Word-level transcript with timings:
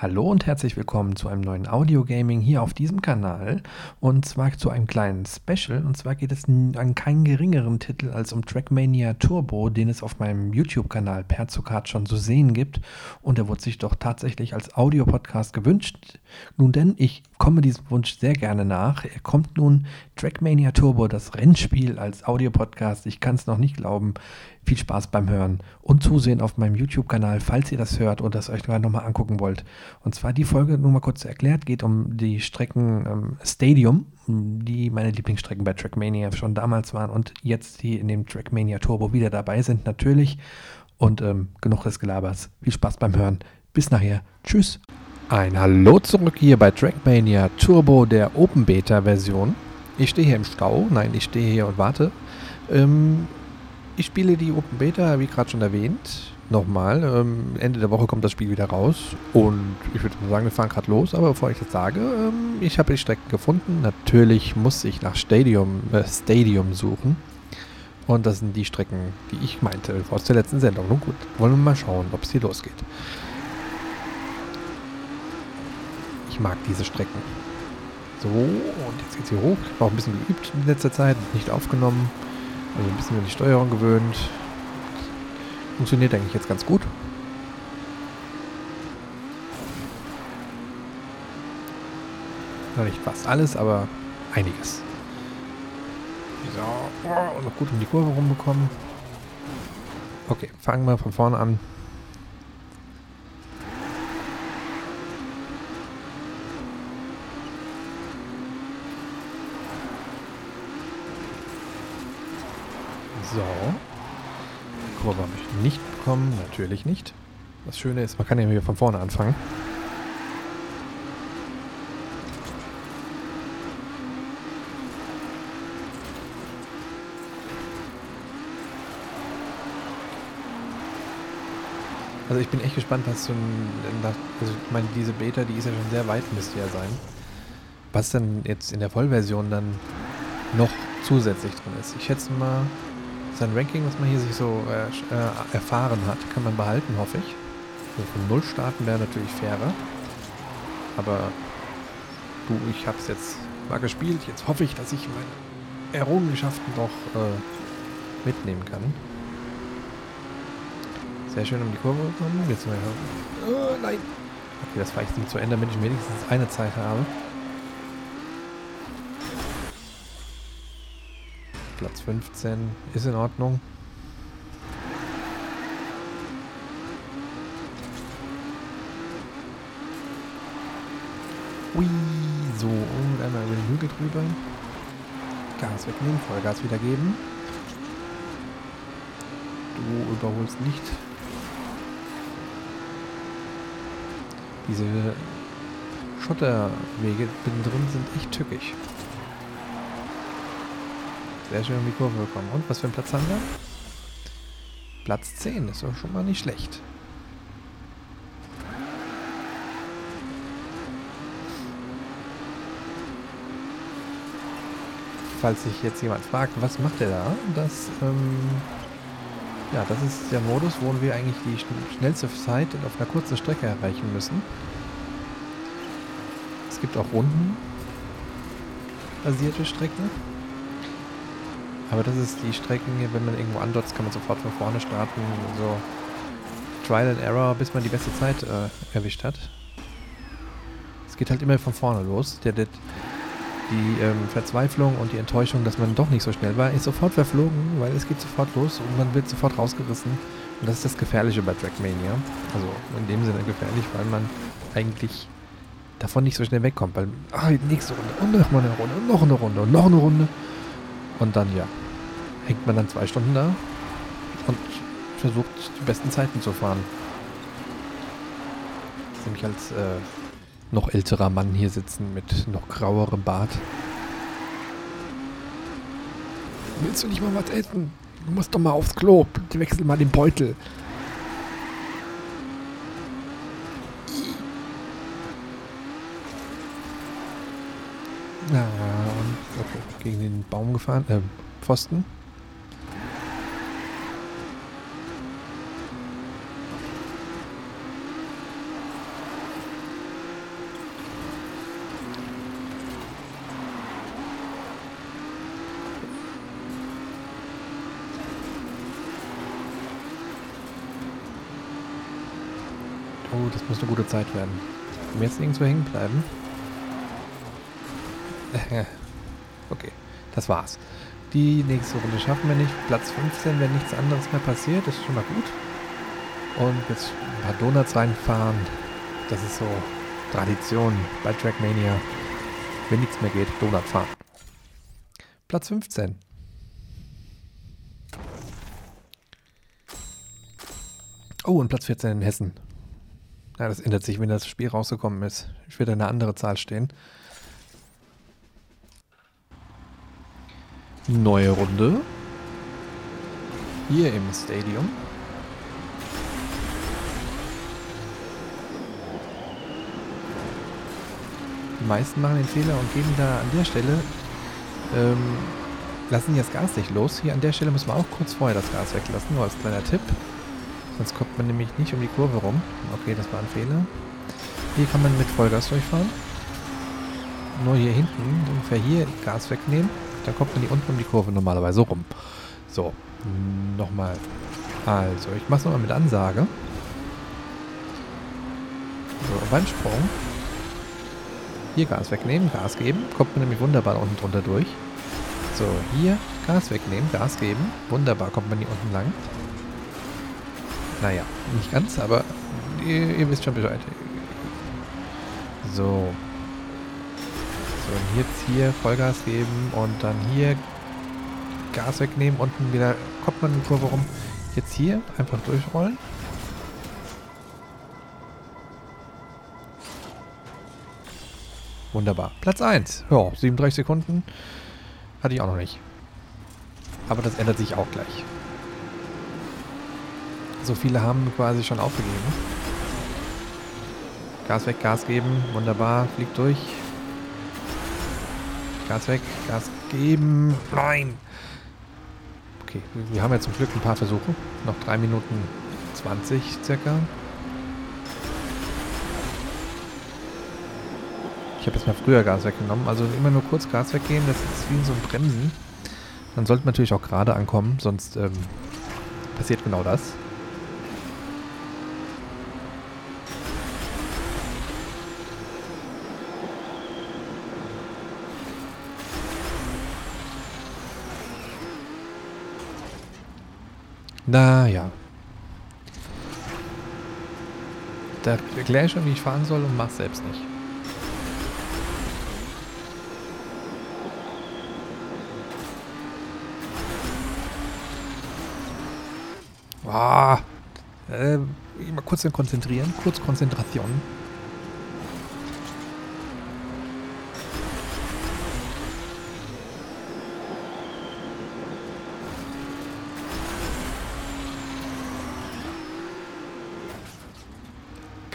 Hallo 0.00 0.30
und 0.30 0.46
herzlich 0.46 0.76
willkommen 0.76 1.16
zu 1.16 1.26
einem 1.26 1.40
neuen 1.40 1.66
Audio 1.66 2.04
Gaming 2.04 2.40
hier 2.40 2.62
auf 2.62 2.72
diesem 2.72 3.02
Kanal. 3.02 3.64
Und 3.98 4.24
zwar 4.26 4.52
zu 4.52 4.70
einem 4.70 4.86
kleinen 4.86 5.26
Special. 5.26 5.84
Und 5.84 5.96
zwar 5.96 6.14
geht 6.14 6.30
es 6.30 6.44
an 6.44 6.94
keinen 6.94 7.24
geringeren 7.24 7.80
Titel 7.80 8.10
als 8.10 8.32
um 8.32 8.46
Trackmania 8.46 9.14
Turbo, 9.14 9.70
den 9.70 9.88
es 9.88 10.04
auf 10.04 10.20
meinem 10.20 10.52
YouTube-Kanal 10.52 11.24
Perzukat 11.24 11.88
schon 11.88 12.06
zu 12.06 12.16
sehen 12.16 12.54
gibt. 12.54 12.80
Und 13.22 13.40
er 13.40 13.48
wurde 13.48 13.60
sich 13.60 13.78
doch 13.78 13.96
tatsächlich 13.96 14.54
als 14.54 14.72
Audio-Podcast 14.76 15.52
gewünscht. 15.52 16.20
Nun 16.56 16.70
denn, 16.70 16.94
ich 16.96 17.24
komme 17.38 17.60
diesem 17.60 17.88
Wunsch 17.90 18.18
sehr 18.18 18.32
gerne 18.34 18.64
nach. 18.64 19.04
Er 19.04 19.20
kommt 19.20 19.56
nun 19.56 19.86
Trackmania 20.16 20.72
Turbo, 20.72 21.08
das 21.08 21.34
Rennspiel 21.34 21.98
als 21.98 22.26
Audio-Podcast. 22.26 23.06
Ich 23.06 23.20
kann 23.20 23.36
es 23.36 23.46
noch 23.46 23.58
nicht 23.58 23.76
glauben. 23.76 24.14
Viel 24.64 24.76
Spaß 24.76 25.06
beim 25.06 25.30
Hören 25.30 25.60
und 25.80 26.02
Zusehen 26.02 26.40
auf 26.40 26.58
meinem 26.58 26.74
YouTube-Kanal, 26.74 27.40
falls 27.40 27.72
ihr 27.72 27.78
das 27.78 27.98
hört 27.98 28.20
und 28.20 28.34
das 28.34 28.50
euch 28.50 28.62
gerade 28.62 28.82
nochmal 28.82 29.06
angucken 29.06 29.40
wollt. 29.40 29.64
Und 30.04 30.14
zwar 30.14 30.32
die 30.32 30.44
Folge, 30.44 30.76
nur 30.76 30.90
mal 30.90 31.00
kurz 31.00 31.24
erklärt, 31.24 31.64
geht 31.64 31.82
um 31.82 32.16
die 32.16 32.40
Strecken 32.40 33.06
ähm, 33.06 33.36
Stadium, 33.42 34.06
die 34.26 34.90
meine 34.90 35.10
Lieblingsstrecken 35.10 35.64
bei 35.64 35.72
Trackmania 35.72 36.32
schon 36.32 36.54
damals 36.54 36.92
waren 36.92 37.10
und 37.10 37.32
jetzt 37.42 37.82
die 37.82 37.98
in 37.98 38.08
dem 38.08 38.26
Trackmania 38.26 38.78
Turbo 38.78 39.12
wieder 39.12 39.30
dabei 39.30 39.62
sind, 39.62 39.86
natürlich. 39.86 40.38
Und 40.98 41.22
ähm, 41.22 41.48
genug 41.60 41.84
des 41.84 42.00
Gelabers. 42.00 42.50
Viel 42.60 42.72
Spaß 42.72 42.96
beim 42.96 43.16
Hören. 43.16 43.38
Bis 43.72 43.90
nachher. 43.90 44.22
Tschüss. 44.42 44.80
Ein 45.30 45.60
Hallo 45.60 45.98
zurück 45.98 46.36
hier 46.38 46.56
bei 46.56 46.70
Trackmania 46.70 47.50
Turbo 47.58 48.06
der 48.06 48.34
Open 48.34 48.64
Beta 48.64 49.02
Version. 49.02 49.54
Ich 49.98 50.08
stehe 50.08 50.26
hier 50.26 50.36
im 50.36 50.44
Stau. 50.44 50.86
Nein, 50.88 51.10
ich 51.12 51.24
stehe 51.24 51.52
hier 51.52 51.66
und 51.66 51.76
warte. 51.76 52.10
Ähm, 52.72 53.28
ich 53.98 54.06
spiele 54.06 54.38
die 54.38 54.50
Open 54.52 54.78
Beta, 54.78 55.20
wie 55.20 55.26
gerade 55.26 55.50
schon 55.50 55.60
erwähnt. 55.60 56.32
Nochmal, 56.48 57.02
ähm, 57.04 57.56
Ende 57.58 57.78
der 57.78 57.90
Woche 57.90 58.06
kommt 58.06 58.24
das 58.24 58.32
Spiel 58.32 58.48
wieder 58.48 58.70
raus 58.70 58.96
und 59.34 59.76
ich 59.92 60.02
würde 60.02 60.16
sagen, 60.30 60.46
wir 60.46 60.50
fahren 60.50 60.70
gerade 60.70 60.90
los, 60.90 61.14
aber 61.14 61.28
bevor 61.28 61.50
ich 61.50 61.58
das 61.58 61.70
sage, 61.70 62.00
ähm, 62.00 62.62
ich 62.62 62.78
habe 62.78 62.94
die 62.94 62.98
Strecken 62.98 63.28
gefunden. 63.30 63.82
Natürlich 63.82 64.56
muss 64.56 64.82
ich 64.84 65.02
nach 65.02 65.14
Stadium, 65.14 65.82
äh, 65.92 66.04
Stadium 66.04 66.72
suchen. 66.72 67.16
Und 68.06 68.24
das 68.24 68.38
sind 68.38 68.56
die 68.56 68.64
Strecken, 68.64 69.12
die 69.30 69.44
ich 69.44 69.60
meinte 69.60 69.94
aus 70.10 70.24
der 70.24 70.36
letzten 70.36 70.58
Sendung. 70.58 70.88
Nun 70.88 71.00
gut, 71.00 71.16
wollen 71.36 71.52
wir 71.52 71.58
mal 71.58 71.76
schauen, 71.76 72.06
ob 72.12 72.22
es 72.22 72.30
hier 72.30 72.40
losgeht. 72.40 72.72
Ich 76.38 76.44
mag 76.44 76.56
diese 76.68 76.84
Strecken. 76.84 77.20
So, 78.22 78.28
und 78.28 79.00
jetzt 79.04 79.16
geht's 79.16 79.30
hier 79.30 79.42
hoch. 79.42 79.56
Ich 79.74 79.80
war 79.80 79.88
auch 79.88 79.90
ein 79.90 79.96
bisschen 79.96 80.12
geübt 80.12 80.52
in 80.54 80.66
letzter 80.66 80.92
Zeit, 80.92 81.16
nicht 81.34 81.50
aufgenommen. 81.50 82.08
Also 82.76 82.88
ein 82.88 82.96
bisschen 82.96 83.18
an 83.18 83.24
die 83.24 83.30
Steuerung 83.32 83.68
gewöhnt. 83.70 84.16
Funktioniert 85.78 86.14
eigentlich 86.14 86.34
jetzt 86.34 86.48
ganz 86.48 86.64
gut. 86.64 86.82
Noch 92.76 92.84
nicht 92.84 92.98
fast 92.98 93.26
alles, 93.26 93.56
aber 93.56 93.88
einiges. 94.32 94.80
So, 96.54 97.08
und 97.36 97.44
noch 97.44 97.56
gut 97.56 97.68
um 97.72 97.80
die 97.80 97.86
Kurve 97.86 98.10
rumbekommen. 98.10 98.70
Okay, 100.28 100.50
fangen 100.60 100.84
wir 100.86 100.96
von 100.98 101.10
vorne 101.10 101.36
an. 101.36 101.58
So. 113.34 113.42
Kurve 115.02 115.20
habe 115.20 115.30
ich 115.36 115.47
nicht 115.62 115.80
bekommen. 115.96 116.32
Natürlich 116.48 116.86
nicht. 116.86 117.12
Das 117.66 117.78
Schöne 117.78 118.02
ist, 118.02 118.18
man 118.18 118.26
kann 118.26 118.38
ja 118.38 118.48
wieder 118.48 118.62
von 118.62 118.76
vorne 118.76 118.98
anfangen. 118.98 119.34
Also 132.28 132.42
ich 132.42 132.48
bin 132.48 132.60
echt 132.60 132.74
gespannt, 132.74 133.04
was 133.06 133.24
so 133.24 133.32
ein, 133.32 133.68
also 134.02 134.52
ich 134.52 134.70
meine, 134.70 134.86
diese 134.94 135.12
Beta, 135.12 135.44
die 135.44 135.54
ist 135.54 135.64
ja 135.64 135.72
schon 135.72 135.90
sehr 135.90 136.06
weit, 136.06 136.22
müsste 136.34 136.58
ja 136.58 136.66
sein. 136.68 136.88
Was 137.92 138.10
dann 138.10 138.42
jetzt 138.44 138.70
in 138.72 138.80
der 138.80 138.90
Vollversion 138.90 139.50
dann 139.50 139.64
noch 140.56 140.68
zusätzlich 141.04 141.52
drin 141.52 141.72
ist. 141.80 141.96
Ich 141.98 142.04
schätze 142.04 142.30
mal, 142.32 142.62
sein 143.38 143.56
Ranking, 143.56 143.86
was 143.86 143.98
man 143.98 144.08
hier 144.08 144.18
sich 144.18 144.34
so 144.34 144.62
äh, 144.68 145.54
erfahren 145.54 146.00
hat, 146.06 146.18
kann 146.34 146.44
man 146.44 146.56
behalten, 146.56 146.94
hoffe 146.98 147.18
ich. 147.18 147.34
Also 147.96 148.10
von 148.12 148.28
Null 148.28 148.42
starten 148.42 148.86
wäre 148.86 148.98
natürlich 148.98 149.30
fairer. 149.30 149.72
Aber 150.96 151.30
du, 152.48 152.60
ich 152.70 152.86
habe 152.86 152.98
es 152.98 153.08
jetzt 153.08 153.36
mal 153.68 153.78
gespielt. 153.78 154.20
Jetzt 154.26 154.46
hoffe 154.48 154.64
ich, 154.64 154.74
dass 154.74 154.92
ich 154.92 155.00
meine 155.08 156.00
Errungenschaften 156.00 156.72
doch 156.76 157.20
äh, 157.20 158.26
mitnehmen 158.26 158.64
kann. 158.64 158.92
Sehr 161.34 161.44
schön 161.44 161.62
um 161.62 161.70
die 161.70 161.78
Kurve 161.78 162.02
gekommen. 162.02 162.44
Jetzt 162.48 162.66
mal. 162.66 162.76
Oh, 163.46 163.76
nein! 163.80 163.98
Okay, 164.70 164.80
das 164.80 164.90
fahre 164.90 165.06
ich 165.08 165.16
nicht 165.16 165.30
zu 165.30 165.38
Ende, 165.38 165.56
damit 165.56 165.70
ich 165.70 165.82
wenigstens 165.82 166.16
eine 166.28 166.48
Zeit 166.48 166.74
habe. 166.76 167.06
Platz 171.78 172.00
15 172.00 172.70
ist 172.92 173.06
in 173.06 173.14
Ordnung. 173.14 173.60
Ui, 181.76 181.86
so, 182.58 182.66
und 182.66 183.22
einmal 183.24 183.44
über 183.44 183.54
den 183.54 183.68
Hügel 183.68 183.88
drüber. 183.96 184.24
Gas 185.60 185.86
wegnehmen, 185.86 186.18
Vollgas 186.26 186.64
wieder 186.64 186.78
geben. 186.78 187.14
Du 189.76 190.12
überholst 190.12 190.60
nicht. 190.62 190.82
Diese 194.66 194.84
Schotterwege 196.26 197.28
drin 197.44 197.88
sind 197.92 198.06
echt 198.16 198.32
tückisch. 198.32 198.74
Sehr 201.50 201.64
schön 201.64 201.78
um 201.78 201.86
die 201.86 201.92
Kurve 201.92 202.18
gekommen. 202.18 202.48
Und 202.52 202.68
was 202.68 202.80
für 202.80 202.88
ein 202.88 202.92
Platz 202.92 203.12
haben 203.12 203.26
wir? 203.28 203.38
Platz 205.04 205.34
10 205.36 205.68
ist 205.68 205.82
doch 205.82 205.96
schon 205.96 206.12
mal 206.12 206.22
nicht 206.22 206.40
schlecht. 206.40 206.80
Falls 215.40 215.62
sich 215.62 215.82
jetzt 215.82 216.02
jemand 216.02 216.22
fragt, 216.24 216.52
was 216.60 216.78
macht 216.78 217.00
er 217.00 217.10
da? 217.10 217.32
Das, 217.54 217.88
ähm, 218.02 218.36
ja, 219.72 219.86
das 219.88 220.02
ist 220.02 220.30
der 220.30 220.40
Modus, 220.40 220.74
wo 220.80 220.94
wir 221.00 221.14
eigentlich 221.14 221.36
die 221.46 221.96
schnellste 221.96 222.28
Zeit 222.44 222.68
auf 222.84 223.00
einer 223.00 223.08
kurzen 223.08 223.36
Strecke 223.38 223.66
erreichen 223.66 224.12
müssen. 224.12 224.42
Es 226.68 226.78
gibt 226.80 226.96
auch 226.96 227.06
Runden 227.12 227.56
basierte 229.24 229.64
Strecken. 229.64 230.10
Aber 231.90 232.02
das 232.02 232.16
ist 232.16 232.38
die 232.46 232.52
Strecken, 232.52 232.92
wenn 233.12 233.24
man 233.24 233.38
irgendwo 233.38 233.60
andotzt, 233.60 233.94
kann 233.94 234.04
man 234.04 234.12
sofort 234.12 234.38
von 234.40 234.52
vorne 234.52 234.80
starten. 234.80 235.20
So 235.56 235.76
Trial 236.86 237.08
and 237.08 237.20
Error, 237.20 237.54
bis 237.54 237.72
man 237.74 237.82
die 237.82 237.88
beste 237.88 238.14
Zeit 238.18 238.42
äh, 238.42 238.96
erwischt 238.96 239.24
hat. 239.24 239.38
Es 241.08 241.16
geht 241.16 241.30
halt 241.30 241.42
immer 241.42 241.58
von 241.58 241.72
vorne 241.72 242.02
los. 242.02 242.40
Der, 242.40 242.52
der, 242.52 242.66
die 243.70 244.02
ähm, 244.02 244.28
Verzweiflung 244.32 244.96
und 244.98 245.12
die 245.12 245.18
Enttäuschung, 245.18 245.64
dass 245.64 245.78
man 245.78 245.94
doch 245.94 246.08
nicht 246.10 246.22
so 246.22 246.32
schnell 246.32 246.56
war, 246.56 246.70
ist 246.70 246.84
sofort 246.84 247.14
verflogen, 247.14 247.76
weil 247.78 247.92
es 247.94 248.08
geht 248.08 248.20
sofort 248.20 248.48
los 248.54 248.80
und 248.80 248.98
man 248.98 249.12
wird 249.14 249.28
sofort 249.28 249.58
rausgerissen. 249.58 250.12
Und 250.60 250.66
das 250.68 250.76
ist 250.76 250.84
das 250.84 250.96
Gefährliche 250.96 251.42
bei 251.42 251.52
Trackmania. 251.54 252.12
Also 252.54 252.66
in 252.98 253.06
dem 253.06 253.24
Sinne 253.24 253.38
gefährlich, 253.44 253.84
weil 253.94 254.04
man 254.06 254.28
eigentlich 254.74 255.28
davon 255.98 256.24
nicht 256.24 256.36
so 256.36 256.44
schnell 256.44 256.62
wegkommt. 256.62 256.96
Weil, 256.96 257.08
ah, 257.32 257.50
nächste 257.68 257.94
Runde 257.94 258.12
und 258.20 258.40
noch 258.40 258.50
mal 258.50 258.60
eine 258.60 258.70
Runde 258.70 258.94
und 258.96 259.08
noch 259.08 259.22
eine 259.22 259.32
Runde 259.34 259.60
und 259.60 259.72
noch 259.72 259.86
eine 259.86 259.96
Runde. 259.96 260.22
Und 260.22 260.28
dann, 261.20 261.54
ja, 261.56 261.64
hängt 262.46 262.66
man 262.66 262.76
dann 262.76 262.88
zwei 262.88 263.06
Stunden 263.06 263.34
da 263.34 263.54
und 264.46 264.56
versucht, 265.18 265.46
die 265.80 265.84
besten 265.84 266.10
Zeiten 266.10 266.40
zu 266.40 266.52
fahren. 266.52 266.78
Ich 269.14 269.20
sehe 269.20 269.32
mich 269.32 269.44
als 269.44 269.72
äh, 269.72 269.98
noch 270.70 270.92
älterer 270.92 271.30
Mann 271.30 271.52
hier 271.54 271.70
sitzen 271.70 272.14
mit 272.14 272.48
noch 272.48 272.68
grauerem 272.68 273.22
Bart. 273.22 273.50
Willst 276.80 277.02
du 277.02 277.08
nicht 277.08 277.20
mal 277.20 277.34
was 277.34 277.50
essen? 277.50 277.90
Du 278.26 278.32
musst 278.32 278.54
doch 278.54 278.60
mal 278.60 278.70
aufs 278.70 278.94
Klo. 278.94 279.26
Wechsel 279.52 279.84
mal 279.84 279.96
den 279.96 280.10
Beutel. 280.10 280.54
Ja, 288.52 288.66
okay, 289.60 289.82
gegen 290.10 290.20
den 290.20 290.44
Baum 290.48 290.72
gefahren, 290.72 291.04
äh, 291.08 291.20
Pfosten. 291.60 292.04
Oh, 313.30 313.50
das 313.52 313.62
muss 313.68 313.78
eine 313.80 313.88
gute 313.88 314.06
Zeit 314.06 314.34
werden. 314.34 314.48
Wenn 315.12 315.20
wir 315.20 315.28
jetzt 315.28 315.38
irgendwo 315.38 315.64
hängen 315.66 315.84
bleiben. 315.84 316.24
okay, 319.70 319.92
das 320.34 320.48
war's. 320.48 320.78
Die 321.32 321.62
nächste 321.62 321.98
Runde 321.98 322.18
schaffen 322.18 322.48
wir 322.48 322.56
nicht. 322.56 322.70
Platz 322.86 323.10
15, 323.10 323.60
wenn 323.60 323.72
nichts 323.74 323.92
anderes 323.92 324.30
mehr 324.32 324.40
passiert, 324.40 324.86
ist 324.86 325.04
schon 325.04 325.14
mal 325.14 325.24
gut. 325.24 325.44
Und 326.56 326.76
jetzt 326.88 327.10
ein 327.36 327.42
paar 327.42 327.54
Donuts 327.60 327.94
reinfahren. 327.94 328.56
Das 329.28 329.42
ist 329.42 329.58
so 329.58 329.66
Tradition 330.32 330.94
bei 331.22 331.32
Trackmania. 331.32 332.00
Wenn 332.88 333.00
nichts 333.00 333.20
mehr 333.20 333.30
geht, 333.30 333.48
Donut 333.60 333.84
fahren. 333.84 334.08
Platz 335.46 335.68
15. 335.68 336.18
Oh, 341.44 341.60
und 341.60 341.68
Platz 341.68 341.86
14 341.86 342.10
in 342.10 342.22
Hessen. 342.22 342.52
Ja, 343.58 343.68
das 343.68 343.80
ändert 343.80 344.04
sich, 344.04 344.20
wenn 344.20 344.28
das 344.28 344.46
Spiel 344.46 344.68
rausgekommen 344.68 345.22
ist. 345.22 345.50
Ich 345.68 345.78
werde 345.78 345.92
eine 345.92 346.08
andere 346.08 346.34
Zahl 346.34 346.56
stehen. 346.56 346.88
Neue 351.10 351.48
Runde. 351.48 352.02
Hier 353.88 354.12
im 354.12 354.24
Stadium. 354.30 354.90
Die 361.80 361.86
meisten 361.86 362.20
machen 362.20 362.36
den 362.36 362.44
Fehler 362.44 362.78
und 362.78 362.92
geben 362.92 363.08
da 363.16 363.38
an 363.40 363.46
der 363.56 363.64
Stelle, 363.64 363.98
ähm, 364.94 365.16
lassen 366.10 366.36
das 366.36 366.52
Gas 366.52 366.76
nicht 366.76 366.90
los. 366.90 367.20
Hier 367.22 367.32
an 367.32 367.40
der 367.40 367.52
Stelle 367.52 367.70
müssen 367.70 367.88
wir 367.88 367.96
auch 367.96 368.10
kurz 368.10 368.34
vorher 368.34 368.60
das 368.60 368.70
Gas 368.70 368.94
weglassen, 368.94 369.34
nur 369.34 369.44
als 369.44 369.58
kleiner 369.62 369.82
Tipp. 369.84 370.02
Sonst 370.98 371.14
kommt 371.16 371.38
man 371.38 371.46
nämlich 371.46 371.68
nicht 371.78 371.94
um 371.94 372.02
die 372.02 372.08
Kurve 372.08 372.36
rum. 372.36 372.60
Okay, 373.00 373.14
das 373.16 373.32
war 373.32 373.40
ein 373.40 373.48
Fehler. 373.54 373.86
Hier 374.76 374.84
kann 374.84 375.02
man 375.02 375.16
mit 375.16 375.26
Vollgas 375.28 375.70
durchfahren. 375.70 376.10
Nur 377.64 377.76
hier 377.76 377.92
hinten, 377.92 378.44
ungefähr 378.50 378.78
hier 378.78 379.06
Gas 379.24 379.50
wegnehmen. 379.50 379.88
Dann 380.28 380.36
kommt 380.36 380.52
man 380.52 380.60
hier 380.60 380.70
unten 380.70 380.92
um 380.92 380.98
die 380.98 381.04
Kurve 381.04 381.32
normalerweise 381.32 381.80
rum. 381.80 382.04
So, 382.70 382.92
nochmal. 383.78 384.14
Also, 384.84 385.30
ich 385.34 385.48
mache 385.48 385.60
es 385.60 385.64
nochmal 385.64 385.80
mit 385.80 385.90
Ansage. 385.90 386.46
So, 389.22 389.46
beim 389.50 389.66
Sprung 389.66 390.08
hier 391.76 391.86
Gas 391.86 392.10
wegnehmen, 392.10 392.50
Gas 392.52 392.76
geben. 392.76 393.04
Kommt 393.16 393.34
man 393.34 393.44
nämlich 393.44 393.58
wunderbar 393.58 393.98
unten 393.98 394.16
drunter 394.16 394.42
durch. 394.42 394.66
So, 395.54 395.64
hier 395.96 396.18
Gas 396.46 396.70
wegnehmen, 396.70 397.08
Gas 397.10 397.38
geben. 397.38 397.72
Wunderbar, 397.88 398.28
kommt 398.28 398.50
man 398.50 398.58
hier 398.58 398.68
unten 398.68 398.92
lang. 398.92 399.10
Naja, 401.00 401.22
nicht 401.56 401.72
ganz, 401.72 401.98
aber 401.98 402.22
ihr, 402.84 403.16
ihr 403.16 403.30
wisst 403.30 403.44
schon 403.44 403.54
Bescheid. 403.54 403.80
So. 405.72 406.08
Und 407.88 408.18
jetzt 408.18 408.44
hier 408.46 408.72
Vollgas 408.82 409.24
geben 409.24 409.72
und 409.74 410.02
dann 410.02 410.16
hier 410.34 410.56
Gas 411.72 412.00
wegnehmen, 412.00 412.38
unten 412.38 412.72
wieder 412.72 412.94
kommt 413.24 413.40
man 413.42 413.52
in 413.52 413.60
die 413.60 413.66
Kurve 413.66 413.86
rum. 413.86 414.04
Jetzt 414.56 414.74
hier 414.74 415.00
einfach 415.16 415.38
durchrollen. 415.46 415.96
Wunderbar. 421.92 422.32
Platz 422.40 422.60
1. 422.60 423.04
Ja, 423.10 423.30
37 423.34 423.74
Sekunden. 423.74 424.22
Hatte 425.22 425.34
ich 425.34 425.40
auch 425.40 425.46
noch 425.46 425.56
nicht. 425.56 425.78
Aber 427.08 427.22
das 427.22 427.38
ändert 427.38 427.58
sich 427.58 427.74
auch 427.74 427.90
gleich. 427.90 428.24
So 430.64 430.74
viele 430.74 431.00
haben 431.00 431.32
quasi 431.36 431.64
schon 431.64 431.80
aufgegeben. 431.80 432.14
Gas 434.46 434.66
weg, 434.66 434.82
Gas 434.82 435.06
geben. 435.06 435.42
Wunderbar. 435.54 436.06
Fliegt 436.16 436.36
durch. 436.36 436.58
Gas 438.88 439.08
weg, 439.08 439.20
Gas 439.48 439.70
geben. 439.90 440.54
Nein! 440.74 441.14
Okay, 442.62 442.80
wir 443.12 443.22
haben 443.22 443.32
ja 443.32 443.40
zum 443.40 443.54
Glück 443.54 443.68
ein 443.74 443.80
paar 443.80 443.96
Versuche. 443.96 444.34
Noch 444.66 444.78
3 444.84 444.98
Minuten 444.98 445.42
20 445.94 446.42
circa. 446.62 446.98
habe 451.68 451.78
jetzt 451.78 451.86
mal 451.86 451.94
früher 451.94 452.24
Gas 452.24 452.44
weggenommen. 452.44 452.88
Also 452.88 453.04
immer 453.16 453.30
nur 453.30 453.42
kurz 453.44 453.70
Gas 453.70 453.92
weggeben, 453.92 454.24
das 454.26 454.36
ist 454.36 454.70
wie 454.70 454.84
so 454.84 454.92
ein 454.92 455.00
Bremsen. 455.08 455.52
Man 456.34 456.46
sollte 456.46 456.64
natürlich 456.66 456.92
auch 456.92 457.02
gerade 457.02 457.34
ankommen, 457.34 457.78
sonst 457.80 458.16
ähm, 458.16 458.32
passiert 459.36 459.62
genau 459.64 459.82
das. 459.82 460.14
Naja. 474.28 474.90
Da 478.22 478.36
erkläre 478.58 478.84
ich 478.84 478.92
schon, 478.92 479.06
wie 479.06 479.12
ich 479.12 479.20
fahren 479.22 479.46
soll 479.46 479.64
und 479.64 479.74
mach 479.74 479.88
selbst 479.88 480.22
nicht. 480.26 480.40
Ah, 489.86 490.40
äh, 491.10 491.38
mal 491.38 492.02
kurz 492.04 492.30
konzentrieren, 492.30 492.92
kurz 493.02 493.22
Konzentration. 493.22 494.17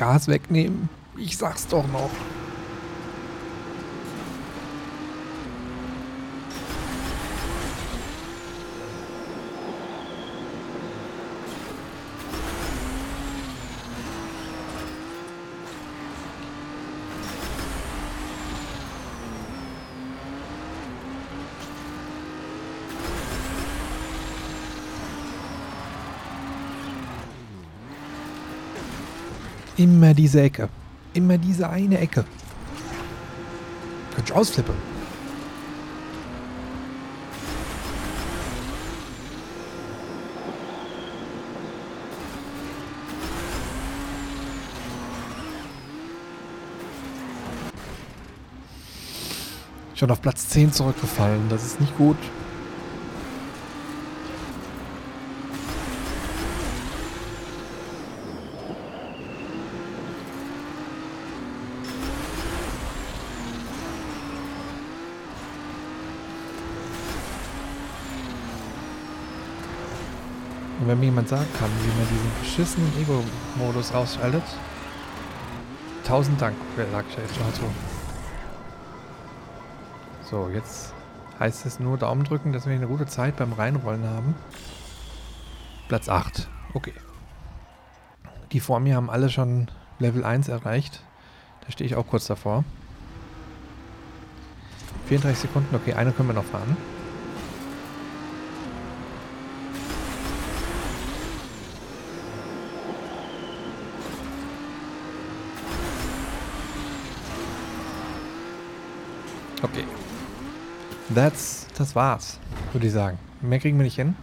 Gas 0.04 0.28
wegnehmen. 0.28 0.90
Ich 1.16 1.38
sag's 1.38 1.66
doch 1.66 1.88
noch. 1.88 2.10
Immer 30.14 30.22
diese 30.22 30.42
Ecke. 30.44 30.70
Immer 31.16 31.40
diese 31.40 31.68
eine 31.68 31.98
Ecke. 31.98 32.24
Könnte 34.14 34.32
ich 34.32 34.38
ausflippen. 34.38 34.76
Schon 49.96 50.12
auf 50.12 50.22
Platz 50.22 50.48
10 50.50 50.74
zurückgefallen. 50.74 51.50
Das 51.50 51.66
ist 51.66 51.82
nicht 51.82 51.98
gut. 51.98 52.18
Wenn 70.94 71.00
mir 71.00 71.06
jemand 71.08 71.28
sagen 71.28 71.48
kann, 71.58 71.72
wie 71.82 71.98
man 71.98 72.08
diesen 72.08 72.32
beschissenen 72.40 73.02
Ego-Modus 73.02 73.92
ausschaltet, 73.94 74.44
tausend 76.06 76.40
Dank, 76.40 76.56
sag 76.78 77.06
ich 77.10 77.18
jetzt 77.18 77.36
schon 77.36 77.48
dazu. 77.48 77.64
So, 80.30 80.50
jetzt 80.54 80.94
heißt 81.40 81.66
es 81.66 81.80
nur 81.80 81.98
Daumen 81.98 82.26
drücken, 82.26 82.54
dass 82.54 82.68
wir 82.68 82.76
eine 82.76 82.86
gute 82.86 83.08
Zeit 83.08 83.38
beim 83.38 83.54
Reinrollen 83.54 84.08
haben. 84.08 84.36
Platz 85.88 86.10
8. 86.10 86.48
Okay. 86.76 86.94
Die 88.52 88.60
vor 88.60 88.80
mir 88.80 88.96
haben 88.96 89.10
alle 89.10 89.32
schon 89.32 89.72
Level 89.98 90.24
1 90.24 90.48
erreicht. 90.48 91.02
Da 91.66 91.72
stehe 91.72 91.88
ich 91.88 91.96
auch 91.96 92.06
kurz 92.06 92.28
davor. 92.28 92.64
34 95.08 95.50
Sekunden, 95.50 95.76
okay, 95.76 95.96
eine 95.96 96.12
können 96.12 96.30
wir 96.30 96.36
noch 96.36 96.46
fahren. 96.46 96.78
Okay. 109.64 109.86
That's, 111.16 111.68
das 111.78 111.96
war's, 111.96 112.38
würde 112.74 112.88
ich 112.88 112.94
sagen. 112.94 113.18
Mehr 113.42 113.60
kriegen 113.60 113.78
wir 113.78 113.86
nicht 113.86 113.96
hin. 113.96 114.16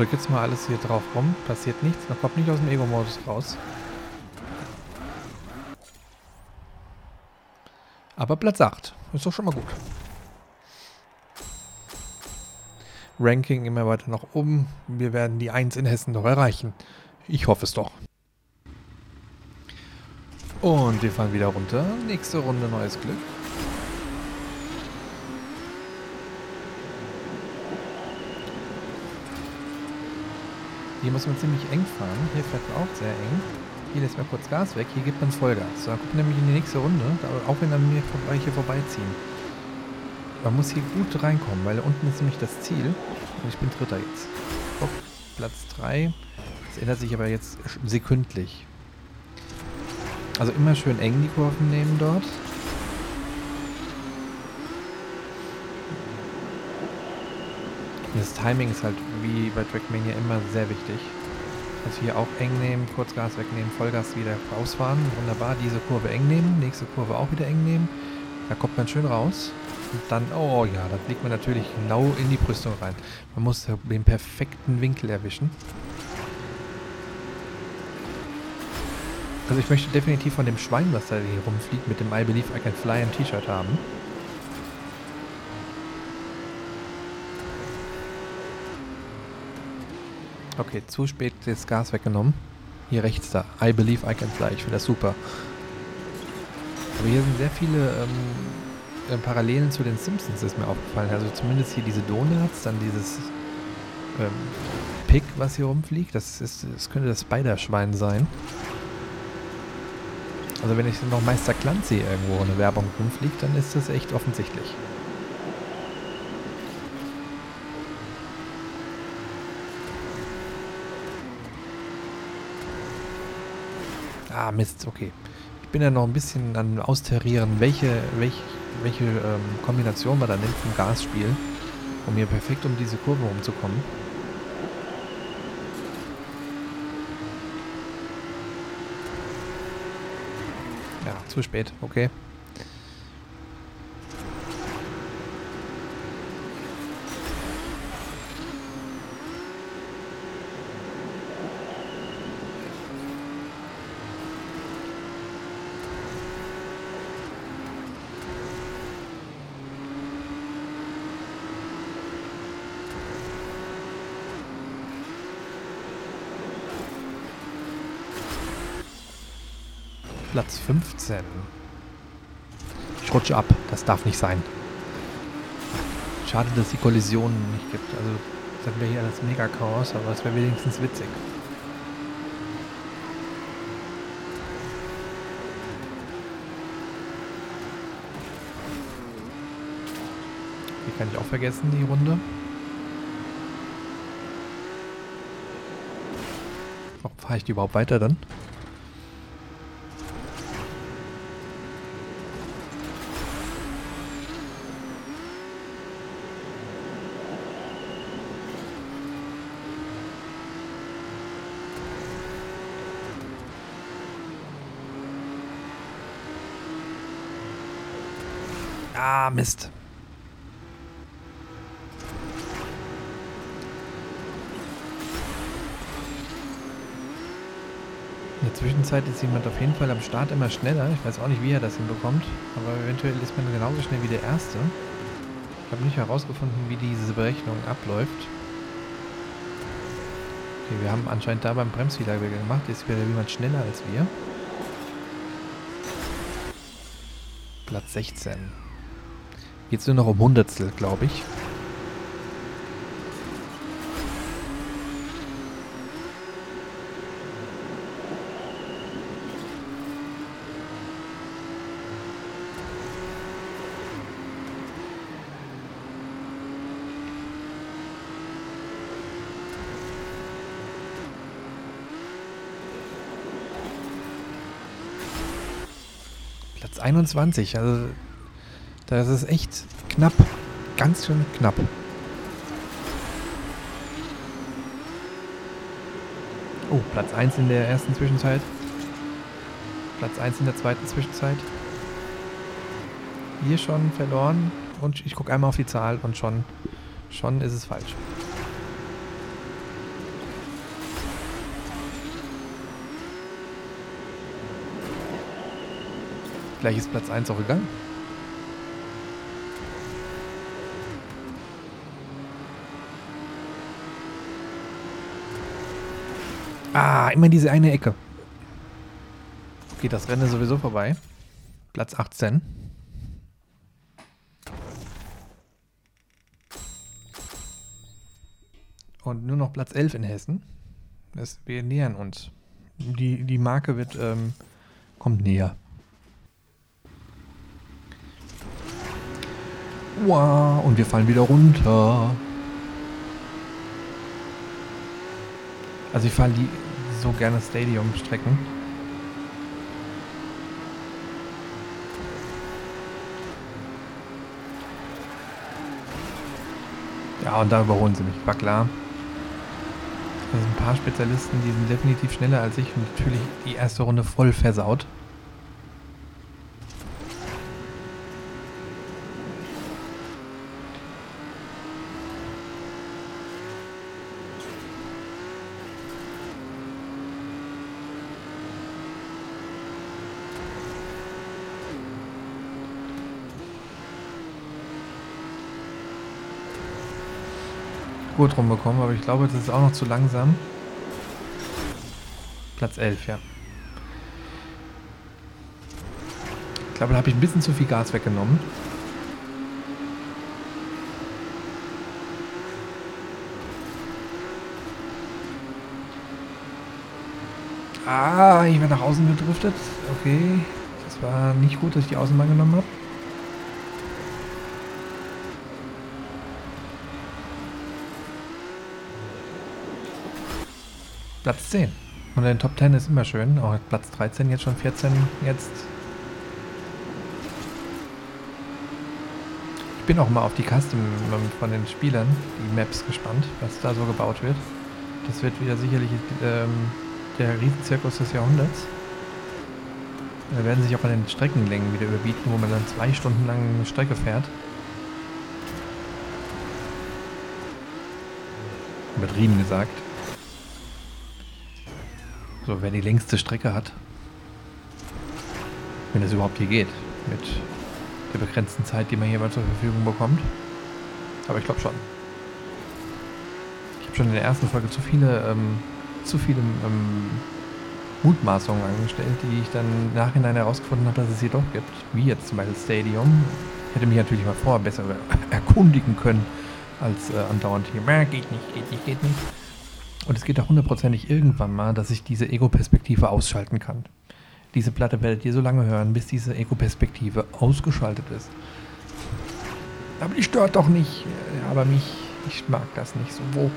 Drücke 0.00 0.16
jetzt 0.16 0.30
mal 0.30 0.40
alles 0.40 0.66
hier 0.66 0.78
drauf 0.78 1.02
rum. 1.14 1.34
Passiert 1.46 1.82
nichts. 1.82 2.08
Man 2.08 2.18
kommt 2.18 2.34
nicht 2.38 2.48
aus 2.48 2.56
dem 2.56 2.70
Ego-Modus 2.70 3.18
raus. 3.26 3.58
Aber 8.16 8.36
Platz 8.36 8.62
8. 8.62 8.94
Ist 9.12 9.26
doch 9.26 9.32
schon 9.32 9.44
mal 9.44 9.54
gut. 9.54 9.62
Ranking 13.18 13.66
immer 13.66 13.86
weiter 13.86 14.10
nach 14.10 14.24
oben. 14.32 14.68
Wir 14.88 15.12
werden 15.12 15.38
die 15.38 15.50
1 15.50 15.76
in 15.76 15.84
Hessen 15.84 16.12
noch 16.12 16.24
erreichen. 16.24 16.72
Ich 17.28 17.46
hoffe 17.46 17.64
es 17.64 17.74
doch. 17.74 17.90
Und 20.62 21.02
wir 21.02 21.10
fahren 21.10 21.34
wieder 21.34 21.48
runter. 21.48 21.84
Nächste 22.06 22.38
Runde 22.38 22.68
neues 22.68 22.98
Glück. 22.98 23.18
Hier 31.02 31.10
muss 31.10 31.26
man 31.26 31.36
ziemlich 31.38 31.62
eng 31.72 31.84
fahren. 31.98 32.28
Hier 32.34 32.44
fährt 32.44 32.62
man 32.68 32.82
auch 32.82 32.94
sehr 32.94 33.08
eng. 33.08 33.40
Hier 33.92 34.02
lässt 34.02 34.18
man 34.18 34.28
kurz 34.28 34.48
Gas 34.50 34.76
weg. 34.76 34.86
Hier 34.94 35.02
gibt 35.02 35.20
man 35.20 35.32
Vollgas. 35.32 35.64
So, 35.84 35.90
dann 35.90 35.98
kommt 35.98 36.14
nämlich 36.14 36.36
in 36.38 36.46
die 36.48 36.54
nächste 36.54 36.78
Runde. 36.78 37.04
Auch 37.46 37.56
wenn 37.60 37.72
an 37.72 37.92
mir 37.92 38.02
hier 38.32 38.52
vorbeiziehen. 38.52 39.10
Man 40.44 40.56
muss 40.56 40.70
hier 40.70 40.82
gut 40.94 41.22
reinkommen, 41.22 41.64
weil 41.64 41.78
unten 41.80 42.08
ist 42.08 42.20
nämlich 42.20 42.38
das 42.38 42.60
Ziel. 42.60 42.94
Und 43.42 43.48
ich 43.48 43.56
bin 43.56 43.70
Dritter 43.78 43.96
jetzt. 43.96 44.28
Hopp, 44.80 44.90
Platz 45.36 45.66
3. 45.76 46.12
Das 46.68 46.78
ändert 46.78 47.00
sich 47.00 47.12
aber 47.14 47.26
jetzt 47.26 47.58
sekündlich. 47.84 48.66
Also 50.38 50.52
immer 50.52 50.74
schön 50.74 50.98
eng 51.00 51.20
die 51.22 51.28
Kurven 51.28 51.70
nehmen 51.70 51.96
dort. 51.98 52.24
Das 58.20 58.34
Timing 58.34 58.70
ist 58.70 58.82
halt 58.82 58.96
wie 59.22 59.48
bei 59.48 59.64
Trackmania 59.64 60.12
immer 60.12 60.38
sehr 60.52 60.68
wichtig. 60.68 60.98
Also 61.86 62.02
hier 62.02 62.16
auch 62.18 62.26
eng 62.38 62.50
nehmen, 62.60 62.86
kurz 62.94 63.14
Gas 63.14 63.38
wegnehmen, 63.38 63.70
Vollgas 63.78 64.14
wieder 64.14 64.36
rausfahren. 64.54 64.98
Wunderbar, 65.20 65.56
diese 65.64 65.78
Kurve 65.88 66.10
eng 66.10 66.28
nehmen, 66.28 66.60
nächste 66.60 66.84
Kurve 66.94 67.16
auch 67.16 67.32
wieder 67.32 67.46
eng 67.46 67.64
nehmen. 67.64 67.88
Da 68.50 68.54
kommt 68.54 68.76
man 68.76 68.86
schön 68.86 69.06
raus. 69.06 69.52
Und 69.92 70.02
dann, 70.10 70.22
oh 70.36 70.66
ja, 70.66 70.86
da 70.90 70.98
fliegt 71.06 71.22
man 71.22 71.32
natürlich 71.32 71.64
genau 71.82 72.12
in 72.18 72.28
die 72.28 72.36
Brüstung 72.36 72.74
rein. 72.82 72.94
Man 73.34 73.44
muss 73.44 73.66
den 73.84 74.04
perfekten 74.04 74.82
Winkel 74.82 75.08
erwischen. 75.08 75.48
Also 79.48 79.60
ich 79.60 79.70
möchte 79.70 79.90
definitiv 79.92 80.34
von 80.34 80.44
dem 80.44 80.58
Schwein, 80.58 80.88
was 80.92 81.08
da 81.08 81.16
hier 81.16 81.40
rumfliegt, 81.46 81.88
mit 81.88 81.98
dem 81.98 82.08
I 82.12 82.22
Believe 82.22 82.46
I 82.54 82.60
Can 82.60 82.74
Fly 82.74 83.00
ein 83.00 83.12
T-Shirt 83.12 83.48
haben. 83.48 83.78
Okay, 90.60 90.82
zu 90.86 91.06
spät 91.06 91.32
das 91.46 91.66
Gas 91.66 91.94
weggenommen. 91.94 92.34
Hier 92.90 93.02
rechts 93.02 93.30
da. 93.30 93.46
I 93.62 93.72
believe 93.72 94.06
I 94.06 94.14
can 94.14 94.28
fly. 94.28 94.48
Ich 94.52 94.58
finde 94.58 94.72
das 94.72 94.84
super. 94.84 95.14
Aber 96.98 97.08
hier 97.08 97.22
sind 97.22 97.38
sehr 97.38 97.48
viele 97.48 97.78
ähm, 97.78 99.14
äh, 99.14 99.16
Parallelen 99.16 99.70
zu 99.70 99.82
den 99.82 99.96
Simpsons, 99.96 100.42
ist 100.42 100.58
mir 100.58 100.66
aufgefallen. 100.66 101.08
Also 101.08 101.30
zumindest 101.30 101.72
hier 101.72 101.82
diese 101.82 102.02
Donuts, 102.02 102.64
dann 102.64 102.74
dieses 102.78 103.16
ähm, 104.18 104.26
Pig, 105.06 105.22
was 105.38 105.56
hier 105.56 105.64
rumfliegt. 105.64 106.14
Das, 106.14 106.42
ist, 106.42 106.66
das 106.74 106.90
könnte 106.90 107.08
das 107.08 107.22
Spider-Schwein 107.22 107.94
sein. 107.94 108.26
Also 110.62 110.76
wenn 110.76 110.86
ich 110.86 110.96
noch 111.10 111.22
Meister 111.22 111.54
Clancy 111.54 112.02
irgendwo 112.02 112.42
eine 112.42 112.58
Werbung 112.58 112.84
rumfliegt, 112.98 113.42
dann 113.42 113.56
ist 113.56 113.74
das 113.74 113.88
echt 113.88 114.12
offensichtlich. 114.12 114.74
Ah, 124.42 124.52
Mist, 124.52 124.86
okay. 124.86 125.12
Ich 125.62 125.68
bin 125.68 125.82
ja 125.82 125.90
noch 125.90 126.04
ein 126.04 126.14
bisschen 126.14 126.56
an 126.56 126.80
Austarieren, 126.80 127.60
welche, 127.60 128.02
welche, 128.16 128.40
welche 128.82 129.04
ähm, 129.04 129.42
Kombination 129.60 130.18
man 130.18 130.28
da 130.30 130.36
nimmt 130.36 130.56
vom 130.56 130.74
Gasspiel, 130.78 131.26
um 132.06 132.14
hier 132.14 132.24
perfekt 132.24 132.64
um 132.64 132.74
diese 132.78 132.96
Kurve 132.96 133.22
rumzukommen. 133.22 133.76
Ja, 141.04 141.12
zu 141.28 141.42
spät, 141.42 141.74
okay. 141.82 142.08
Platz 170.40 170.58
15. 170.60 171.18
Ich 173.04 173.12
rutsche 173.12 173.36
ab. 173.36 173.44
Das 173.70 173.84
darf 173.84 174.06
nicht 174.06 174.16
sein. 174.16 174.42
Schade, 176.26 176.48
dass 176.56 176.64
es 176.64 176.70
die 176.70 176.78
Kollisionen 176.78 177.52
nicht 177.52 177.70
gibt. 177.70 177.84
Also, 177.94 178.08
das 178.64 178.80
wäre 178.80 178.90
hier 178.90 179.00
alles 179.00 179.22
mega 179.22 179.48
Chaos, 179.48 179.94
aber 179.94 180.12
es 180.12 180.24
wäre 180.24 180.34
wenigstens 180.34 180.80
witzig. 180.80 181.04
Die 190.86 190.98
kann 190.98 191.08
ich 191.12 191.18
auch 191.18 191.26
vergessen, 191.26 191.70
die 191.70 191.84
Runde. 191.84 192.18
Warum 197.02 197.18
fahre 197.18 197.36
ich 197.36 197.44
die 197.44 197.52
überhaupt 197.52 197.74
weiter 197.74 197.98
dann? 197.98 198.16
Ah, 219.02 219.30
Mist. 219.30 219.70
In 228.42 228.48
der 228.48 228.54
Zwischenzeit 228.54 229.08
ist 229.08 229.22
jemand 229.22 229.46
auf 229.46 229.58
jeden 229.58 229.74
Fall 229.74 229.90
am 229.90 230.02
Start 230.02 230.30
immer 230.32 230.50
schneller. 230.50 230.86
Ich 230.92 231.02
weiß 231.02 231.18
auch 231.18 231.28
nicht, 231.28 231.42
wie 231.42 231.52
er 231.52 231.60
das 231.60 231.78
hinbekommt. 231.78 232.22
Aber 232.56 232.76
eventuell 232.84 233.14
ist 233.22 233.34
man 233.38 233.50
genauso 233.50 233.80
schnell 233.80 234.02
wie 234.02 234.08
der 234.08 234.22
Erste. 234.22 234.58
Ich 235.64 235.72
habe 235.72 235.82
nicht 235.82 235.96
herausgefunden, 235.96 236.58
wie 236.68 236.76
diese 236.76 237.14
Berechnung 237.14 237.56
abläuft. 237.66 238.10
Okay, 240.66 240.82
wir 240.82 240.92
haben 240.92 241.08
anscheinend 241.08 241.46
da 241.46 241.54
beim 241.54 241.70
Bremsfehler 241.70 242.18
gemacht. 242.18 242.64
Jetzt 242.68 242.86
wäre 242.86 243.00
jemand 243.00 243.30
schneller 243.30 243.62
als 243.66 243.82
wir. 243.90 244.06
Platz 247.64 247.94
16. 247.94 248.69
Geht 249.70 249.86
nur 249.86 249.94
noch 249.94 250.06
um 250.08 250.18
Hundertstel, 250.18 250.72
glaube 250.76 251.04
ich. 251.04 251.22
Platz 276.58 276.80
21, 276.80 277.56
also 277.56 277.88
das 278.96 279.08
ist 279.08 279.28
echt 279.28 279.64
knapp. 279.88 280.12
Ganz 280.76 281.06
schön 281.06 281.24
knapp. 281.38 281.54
Oh, 286.70 286.80
Platz 286.92 287.14
1 287.14 287.38
in 287.38 287.48
der 287.48 287.68
ersten 287.68 287.94
Zwischenzeit. 287.94 288.40
Platz 289.98 290.18
1 290.18 290.40
in 290.40 290.46
der 290.46 290.56
zweiten 290.56 290.86
Zwischenzeit. 290.86 291.36
Hier 293.46 293.58
schon 293.58 293.92
verloren. 293.92 294.50
Und 294.80 295.04
ich 295.06 295.14
gucke 295.14 295.32
einmal 295.32 295.48
auf 295.48 295.56
die 295.56 295.66
Zahl 295.66 295.98
und 296.02 296.16
schon, 296.16 296.44
schon 297.10 297.40
ist 297.42 297.52
es 297.52 297.66
falsch. 297.66 297.94
Gleich 306.60 306.76
ist 306.76 306.90
Platz 306.90 307.08
1 307.08 307.30
auch 307.30 307.38
gegangen. 307.38 307.68
Ah, 316.72 317.08
immer 317.08 317.28
diese 317.28 317.50
eine 317.50 317.72
Ecke. 317.72 317.94
Geht 319.80 319.92
das 319.92 320.08
Rennen 320.08 320.28
sowieso 320.28 320.56
vorbei. 320.56 320.94
Platz 321.72 321.98
18. 321.98 322.40
Und 329.02 329.26
nur 329.26 329.36
noch 329.36 329.52
Platz 329.52 329.74
11 329.74 329.94
in 329.94 330.02
Hessen. 330.04 330.42
Das, 331.14 331.40
wir 331.44 331.64
nähern 331.64 331.96
uns. 331.96 332.30
Die, 332.78 333.24
die 333.24 333.38
Marke 333.38 333.76
wird, 333.76 333.98
ähm, 334.00 334.32
kommt 335.00 335.22
näher. 335.22 335.56
Wow, 340.06 340.64
und 340.64 340.78
wir 340.78 340.86
fallen 340.86 341.08
wieder 341.08 341.22
runter. 341.22 342.14
Also 345.92 346.06
ich 346.06 346.12
fahre 346.12 346.30
so 347.00 347.12
gerne 347.12 347.40
Stadium-Strecken. 347.40 348.38
Ja, 357.24 357.40
und 357.40 357.52
da 357.52 357.62
überholen 357.62 357.94
sie 357.94 358.02
mich, 358.02 358.14
war 358.24 358.34
klar. 358.34 358.68
Da 360.32 360.38
sind 360.38 360.48
ein 360.48 360.64
paar 360.64 360.76
Spezialisten, 360.76 361.40
die 361.44 361.50
sind 361.50 361.70
definitiv 361.70 362.12
schneller 362.12 362.40
als 362.40 362.56
ich 362.58 362.66
und 362.76 362.82
natürlich 362.96 363.20
die 363.44 363.54
erste 363.54 363.82
Runde 363.82 364.04
voll 364.04 364.32
versaut. 364.32 364.86
Gut 388.20 388.36
rumbekommen, 388.36 388.82
aber 388.82 388.92
ich 388.92 389.00
glaube, 389.00 389.26
das 389.32 389.40
ist 389.40 389.48
auch 389.48 389.62
noch 389.62 389.72
zu 389.72 389.86
langsam. 389.86 390.34
Platz 392.58 392.76
11, 392.76 393.06
ja. 393.06 393.18
Ich 396.68 396.74
glaube, 396.74 396.92
da 396.92 396.98
habe 396.98 397.08
ich 397.08 397.14
ein 397.14 397.20
bisschen 397.20 397.40
zu 397.40 397.54
viel 397.54 397.64
Gas 397.64 397.94
weggenommen. 397.94 398.38
Ah, 407.86 408.44
ich 408.44 408.60
bin 408.60 408.68
nach 408.68 408.82
außen 408.82 409.16
gedriftet. 409.16 409.54
Okay. 409.98 410.40
Das 410.84 411.02
war 411.02 411.32
nicht 411.32 411.58
gut, 411.58 411.74
dass 411.74 411.84
ich 411.84 411.88
die 411.88 411.96
Außenbahn 411.96 412.28
genommen 412.28 412.56
habe. 412.56 412.79
Platz 421.30 421.50
10. 421.50 421.70
Und 422.16 422.24
in 422.24 422.28
den 422.28 422.38
Top 422.40 422.58
10 422.58 422.74
ist 422.74 422.88
immer 422.88 423.04
schön. 423.04 423.38
Auch 423.38 423.56
Platz 423.68 423.88
13, 423.92 424.30
jetzt 424.30 424.42
schon 424.42 424.56
14. 424.56 424.90
Jetzt. 425.24 425.52
Ich 429.78 429.86
bin 429.86 429.96
auch 430.00 430.10
mal 430.10 430.22
auf 430.22 430.34
die 430.34 430.42
Custom 430.42 430.80
von 431.38 431.52
den 431.52 431.64
Spielern, 431.68 432.08
die 432.36 432.56
Maps 432.56 432.84
gespannt, 432.84 433.24
was 433.40 433.60
da 433.60 433.72
so 433.74 433.84
gebaut 433.84 434.20
wird. 434.24 434.34
Das 435.06 435.22
wird 435.22 435.40
wieder 435.40 435.56
sicherlich 435.56 435.88
ähm, 436.20 436.50
der 437.20 437.40
Riesenzirkus 437.40 437.98
des 437.98 438.12
Jahrhunderts. 438.12 438.66
Da 440.36 440.44
werden 440.44 440.64
sich 440.64 440.74
auch 440.74 440.82
an 440.82 440.90
den 440.90 441.08
Streckenlängen 441.08 441.72
wieder 441.72 441.86
überbieten, 441.86 442.22
wo 442.24 442.38
man 442.38 442.50
dann 442.50 442.66
zwei 442.76 442.92
Stunden 442.92 443.24
lang 443.28 443.38
eine 443.38 443.66
Strecke 443.66 443.94
fährt. 443.94 444.24
Übertrieben 448.96 449.38
gesagt. 449.38 449.89
So, 452.46 452.62
wer 452.62 452.70
die 452.70 452.80
längste 452.80 453.18
Strecke 453.18 453.52
hat, 453.52 453.72
wenn 455.92 456.02
es 456.02 456.12
überhaupt 456.12 456.38
hier 456.38 456.46
geht, 456.46 456.68
mit 457.08 457.20
der 458.14 458.18
begrenzten 458.18 458.64
Zeit, 458.64 458.90
die 458.90 458.96
man 458.96 459.08
hier 459.08 459.18
mal 459.18 459.30
zur 459.30 459.42
Verfügung 459.42 459.84
bekommt. 459.84 460.18
Aber 461.28 461.38
ich 461.38 461.44
glaube 461.44 461.60
schon. 461.60 461.72
Ich 463.80 463.86
habe 463.88 463.96
schon 463.96 464.06
in 464.06 464.14
der 464.14 464.22
ersten 464.22 464.48
Folge 464.48 464.70
zu 464.70 464.80
viele, 464.80 465.28
ähm, 465.30 465.58
zu 466.04 466.16
viele 466.16 466.38
ähm, 466.38 467.10
Mutmaßungen 468.02 468.62
angestellt, 468.62 469.08
die 469.22 469.42
ich 469.42 469.50
dann 469.52 469.66
im 469.66 469.94
Nachhinein 469.94 470.34
herausgefunden 470.34 470.86
habe, 470.86 471.02
dass 471.02 471.10
es 471.10 471.20
sie 471.20 471.28
doch 471.28 471.42
gibt. 471.52 471.70
Wie 471.92 472.04
jetzt 472.04 472.28
zum 472.28 472.38
Beispiel 472.38 472.56
Stadium. 472.56 473.24
Ich 473.68 473.76
hätte 473.76 473.86
mich 473.86 473.98
natürlich 473.98 474.24
mal 474.24 474.34
vorher 474.34 474.60
besser 474.60 474.82
erkundigen 475.30 475.94
können, 475.96 476.24
als 476.80 477.10
äh, 477.10 477.18
andauernd 477.30 477.66
hier, 477.70 477.82
geht 478.06 478.32
nicht, 478.32 478.54
geht 478.54 478.70
nicht, 478.70 478.86
geht 478.86 479.02
nicht. 479.02 479.14
Und 480.06 480.16
es 480.16 480.24
geht 480.24 480.40
auch 480.40 480.48
hundertprozentig 480.48 481.10
irgendwann 481.10 481.52
mal, 481.52 481.74
dass 481.74 481.90
ich 481.90 482.02
diese 482.02 482.28
Ego-Perspektive 482.28 483.10
ausschalten 483.10 483.58
kann. 483.58 483.84
Diese 484.54 484.72
Platte 484.72 485.02
werdet 485.02 485.24
ihr 485.24 485.32
so 485.32 485.40
lange 485.40 485.64
hören, 485.66 485.92
bis 485.92 486.06
diese 486.06 486.34
Ego-Perspektive 486.34 487.26
ausgeschaltet 487.32 488.04
ist. 488.16 488.28
Aber 490.00 490.14
die 490.14 490.22
stört 490.22 490.56
doch 490.56 490.68
nicht. 490.68 491.04
Aber 491.50 491.64
mich, 491.64 491.84
ich 492.28 492.48
mag 492.48 492.66
das 492.74 492.96
nicht 492.96 493.12
so. 493.12 493.22
Wo? 493.32 493.50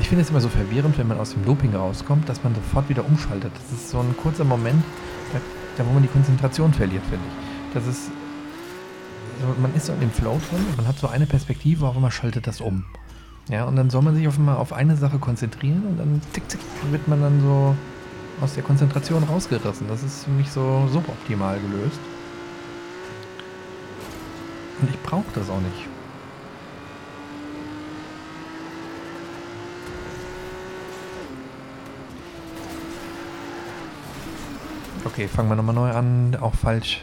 Ich 0.00 0.08
finde 0.08 0.22
es 0.22 0.30
immer 0.30 0.40
so 0.40 0.48
verwirrend, 0.48 0.98
wenn 0.98 1.06
man 1.06 1.20
aus 1.20 1.34
dem 1.34 1.44
Looping 1.44 1.76
rauskommt, 1.76 2.28
dass 2.28 2.42
man 2.42 2.52
sofort 2.52 2.88
wieder 2.88 3.06
umschaltet. 3.06 3.52
Das 3.54 3.78
ist 3.78 3.90
so 3.90 4.00
ein 4.00 4.16
kurzer 4.16 4.42
Moment, 4.42 4.82
da 5.76 5.86
wo 5.86 5.92
man 5.92 6.02
die 6.02 6.08
Konzentration 6.08 6.72
verliert, 6.72 7.02
finde 7.04 7.24
ich. 7.26 7.74
Das 7.74 7.86
ist, 7.86 8.10
man 9.60 9.74
ist 9.74 9.86
so 9.86 9.92
in 9.92 10.00
dem 10.00 10.10
Flow 10.10 10.40
drin 10.50 10.64
man 10.76 10.86
hat 10.86 10.98
so 10.98 11.08
eine 11.08 11.26
Perspektive, 11.26 11.86
auf 11.86 11.96
einmal 11.96 12.10
schaltet 12.10 12.46
das 12.46 12.60
um. 12.60 12.84
Ja, 13.48 13.64
und 13.64 13.76
dann 13.76 13.90
soll 13.90 14.02
man 14.02 14.14
sich 14.14 14.26
auf 14.26 14.38
einmal 14.38 14.56
auf 14.56 14.72
eine 14.72 14.96
Sache 14.96 15.18
konzentrieren 15.18 15.82
und 15.88 15.98
dann 15.98 16.20
tick, 16.32 16.48
tick, 16.48 16.60
wird 16.90 17.08
man 17.08 17.20
dann 17.20 17.40
so 17.40 17.76
aus 18.40 18.54
der 18.54 18.62
Konzentration 18.62 19.22
rausgerissen. 19.24 19.86
Das 19.88 20.02
ist 20.02 20.24
für 20.24 20.30
mich 20.30 20.50
so 20.50 20.88
suboptimal 20.90 21.58
gelöst. 21.60 22.00
Und 24.80 24.90
ich 24.90 25.00
brauche 25.02 25.26
das 25.34 25.50
auch 25.50 25.60
nicht. 25.60 25.93
Okay, 35.14 35.28
fangen 35.28 35.48
wir 35.48 35.54
nochmal 35.54 35.76
neu 35.76 35.92
an. 35.92 36.36
Auch 36.40 36.56
falsch. 36.56 37.00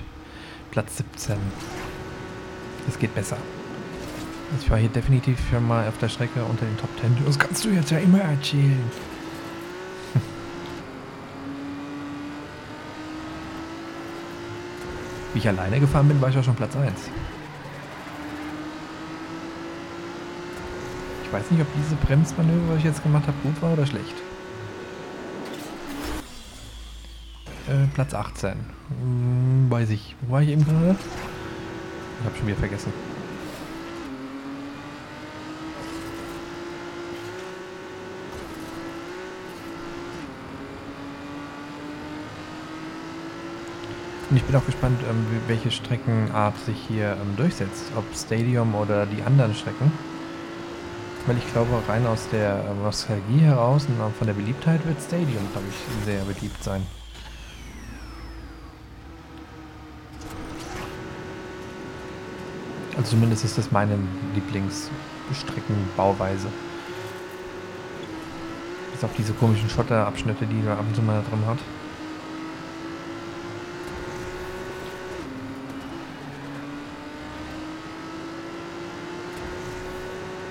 Platz 0.69 0.97
17. 0.97 1.37
Es 2.89 2.99
geht 2.99 3.15
besser. 3.15 3.37
Ich 4.59 4.69
war 4.69 4.77
hier 4.77 4.89
definitiv 4.89 5.39
schon 5.49 5.65
mal 5.65 5.87
auf 5.87 5.97
der 5.97 6.09
Strecke 6.09 6.43
unter 6.43 6.65
den 6.65 6.75
Top 6.75 6.89
10. 6.99 7.15
Das 7.25 7.39
kannst 7.39 7.63
du 7.63 7.69
jetzt 7.69 7.89
ja 7.89 7.99
immer 7.99 8.19
erzählen. 8.19 8.83
Wie 15.33 15.39
ich 15.39 15.47
alleine 15.47 15.79
gefahren 15.79 16.09
bin, 16.09 16.19
war 16.19 16.27
ich 16.27 16.37
auch 16.37 16.43
schon 16.43 16.55
Platz 16.55 16.75
1. 16.75 16.91
Ich 21.23 21.31
weiß 21.31 21.49
nicht, 21.49 21.61
ob 21.61 21.67
diese 21.77 21.95
Bremsmanöver, 21.95 22.71
was 22.71 22.79
ich 22.79 22.83
jetzt 22.83 23.03
gemacht 23.03 23.25
habe, 23.25 23.37
gut 23.41 23.61
war 23.61 23.71
oder 23.71 23.85
schlecht. 23.85 24.15
Äh, 27.71 27.87
Platz 27.93 28.13
18. 28.13 28.51
Hm, 28.99 29.67
weiß 29.69 29.91
ich. 29.91 30.15
Wo 30.21 30.33
war 30.33 30.41
ich 30.41 30.49
eben 30.49 30.65
gerade? 30.65 30.97
Ich 32.19 32.25
habe 32.25 32.35
schon 32.35 32.47
wieder 32.47 32.57
vergessen. 32.57 32.91
Und 44.29 44.37
ich 44.37 44.43
bin 44.43 44.55
auch 44.55 44.65
gespannt, 44.65 44.99
ähm, 45.09 45.25
welche 45.47 45.71
Streckenart 45.71 46.57
sich 46.65 46.77
hier 46.89 47.17
ähm, 47.21 47.37
durchsetzt. 47.37 47.85
Ob 47.95 48.03
Stadium 48.13 48.75
oder 48.75 49.05
die 49.05 49.23
anderen 49.23 49.55
Strecken. 49.55 49.93
Weil 51.25 51.37
ich 51.37 51.53
glaube, 51.53 51.69
rein 51.87 52.05
aus 52.05 52.27
der 52.33 52.55
äh, 52.55 52.83
Nostalgie 52.83 53.39
heraus 53.39 53.87
und 53.87 54.13
von 54.15 54.27
der 54.27 54.33
Beliebtheit 54.33 54.85
wird 54.85 55.01
Stadium, 55.01 55.47
glaube 55.53 55.67
ich, 55.69 56.05
sehr 56.05 56.23
beliebt 56.23 56.61
sein. 56.61 56.85
Also 63.01 63.13
zumindest 63.13 63.43
ist 63.43 63.57
das 63.57 63.71
meine 63.71 63.97
Lieblingsstreckenbauweise. 64.35 66.49
Bis 68.91 69.03
auf 69.03 69.09
diese 69.17 69.33
komischen 69.33 69.71
Schotterabschnitte, 69.71 70.45
die 70.45 70.53
man 70.53 70.77
ab 70.77 70.85
und 70.87 70.95
zu 70.95 71.01
mal 71.01 71.23
drin 71.27 71.43
hat. 71.47 71.57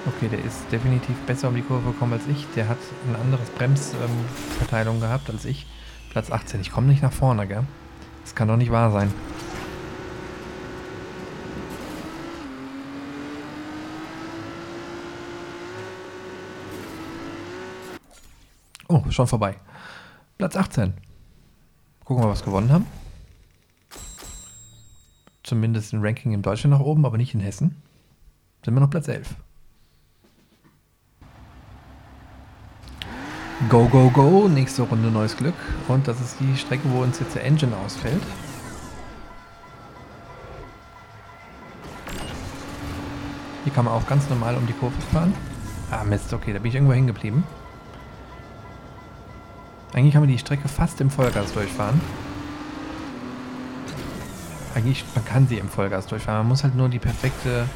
Okay, 0.06 0.26
der 0.28 0.44
ist 0.44 0.64
definitiv 0.72 1.14
besser 1.26 1.50
um 1.50 1.54
die 1.54 1.62
Kurve 1.62 1.92
gekommen 1.92 2.14
als 2.14 2.26
ich. 2.26 2.48
Der 2.56 2.66
hat 2.66 2.78
ein 3.08 3.14
anderes 3.14 3.48
Bremsverteilung 3.50 4.96
ähm, 4.96 5.02
gehabt 5.02 5.30
als 5.30 5.44
ich. 5.44 5.66
Platz 6.10 6.32
18. 6.32 6.62
Ich 6.62 6.72
komme 6.72 6.88
nicht 6.88 7.04
nach 7.04 7.12
vorne, 7.12 7.46
gell? 7.46 7.62
Das 8.24 8.34
kann 8.34 8.48
doch 8.48 8.56
nicht 8.56 8.72
wahr 8.72 8.90
sein. 8.90 9.14
Oh, 18.90 19.04
schon 19.10 19.28
vorbei. 19.28 19.54
Platz 20.36 20.56
18. 20.56 20.94
Gucken 22.04 22.24
wir, 22.24 22.28
was 22.28 22.42
gewonnen 22.42 22.72
haben. 22.72 22.86
Zumindest 25.44 25.92
ein 25.92 26.04
Ranking 26.04 26.32
in 26.32 26.42
Deutschland 26.42 26.74
nach 26.76 26.84
oben, 26.84 27.06
aber 27.06 27.16
nicht 27.16 27.32
in 27.32 27.38
Hessen. 27.38 27.80
Sind 28.64 28.74
wir 28.74 28.80
noch 28.80 28.90
Platz 28.90 29.06
11. 29.06 29.36
Go, 33.68 33.86
go, 33.86 34.10
go. 34.10 34.48
Nächste 34.48 34.82
Runde 34.82 35.08
neues 35.08 35.36
Glück. 35.36 35.54
Und 35.86 36.08
das 36.08 36.20
ist 36.20 36.40
die 36.40 36.56
Strecke, 36.56 36.90
wo 36.90 37.02
uns 37.02 37.20
jetzt 37.20 37.36
der 37.36 37.44
Engine 37.44 37.76
ausfällt. 37.76 38.22
Hier 43.62 43.72
kann 43.72 43.84
man 43.84 43.94
auch 43.94 44.06
ganz 44.08 44.28
normal 44.28 44.56
um 44.56 44.66
die 44.66 44.72
Kurve 44.72 45.00
fahren. 45.12 45.32
Ah, 45.92 46.02
Mist, 46.02 46.32
okay, 46.32 46.52
da 46.52 46.58
bin 46.58 46.70
ich 46.70 46.74
irgendwo 46.74 46.92
hängen 46.92 47.06
geblieben. 47.06 47.44
Eigentlich 49.92 50.12
kann 50.12 50.22
man 50.22 50.30
die 50.30 50.38
Strecke 50.38 50.68
fast 50.68 51.00
im 51.00 51.10
Vollgas 51.10 51.52
durchfahren. 51.52 52.00
Eigentlich, 54.74 55.04
man 55.16 55.24
kann 55.24 55.48
sie 55.48 55.58
im 55.58 55.68
Vollgas 55.68 56.06
durchfahren. 56.06 56.38
Man 56.38 56.48
muss 56.48 56.62
halt 56.62 56.76
nur 56.76 56.88
die 56.88 57.00
perfekte, 57.00 57.66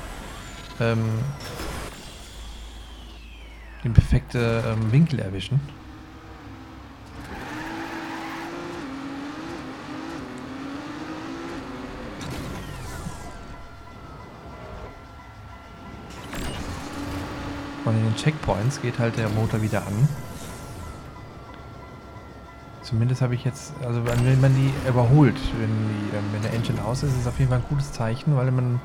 ähm, 0.80 1.04
den 3.82 3.92
perfekte 3.92 4.62
ähm, 4.64 4.92
Winkel 4.92 5.18
erwischen. 5.18 5.60
Und 17.84 17.96
in 17.96 18.04
den 18.04 18.16
Checkpoints 18.16 18.80
geht 18.80 19.00
halt 19.00 19.18
der 19.18 19.28
Motor 19.30 19.60
wieder 19.60 19.84
an. 19.84 20.08
Zumindest 22.84 23.22
habe 23.22 23.34
ich 23.34 23.44
jetzt, 23.44 23.72
also 23.82 24.04
wenn 24.04 24.40
man 24.42 24.54
die 24.54 24.70
überholt, 24.86 25.36
wenn, 25.58 25.70
die, 25.70 26.16
ähm, 26.16 26.24
wenn 26.32 26.42
der 26.42 26.52
Engine 26.52 26.84
aus 26.84 27.02
ist, 27.02 27.12
ist 27.12 27.22
es 27.22 27.26
auf 27.26 27.38
jeden 27.38 27.50
Fall 27.50 27.60
ein 27.60 27.64
gutes 27.70 27.92
Zeichen, 27.92 28.36
weil 28.36 28.50
man 28.50 28.78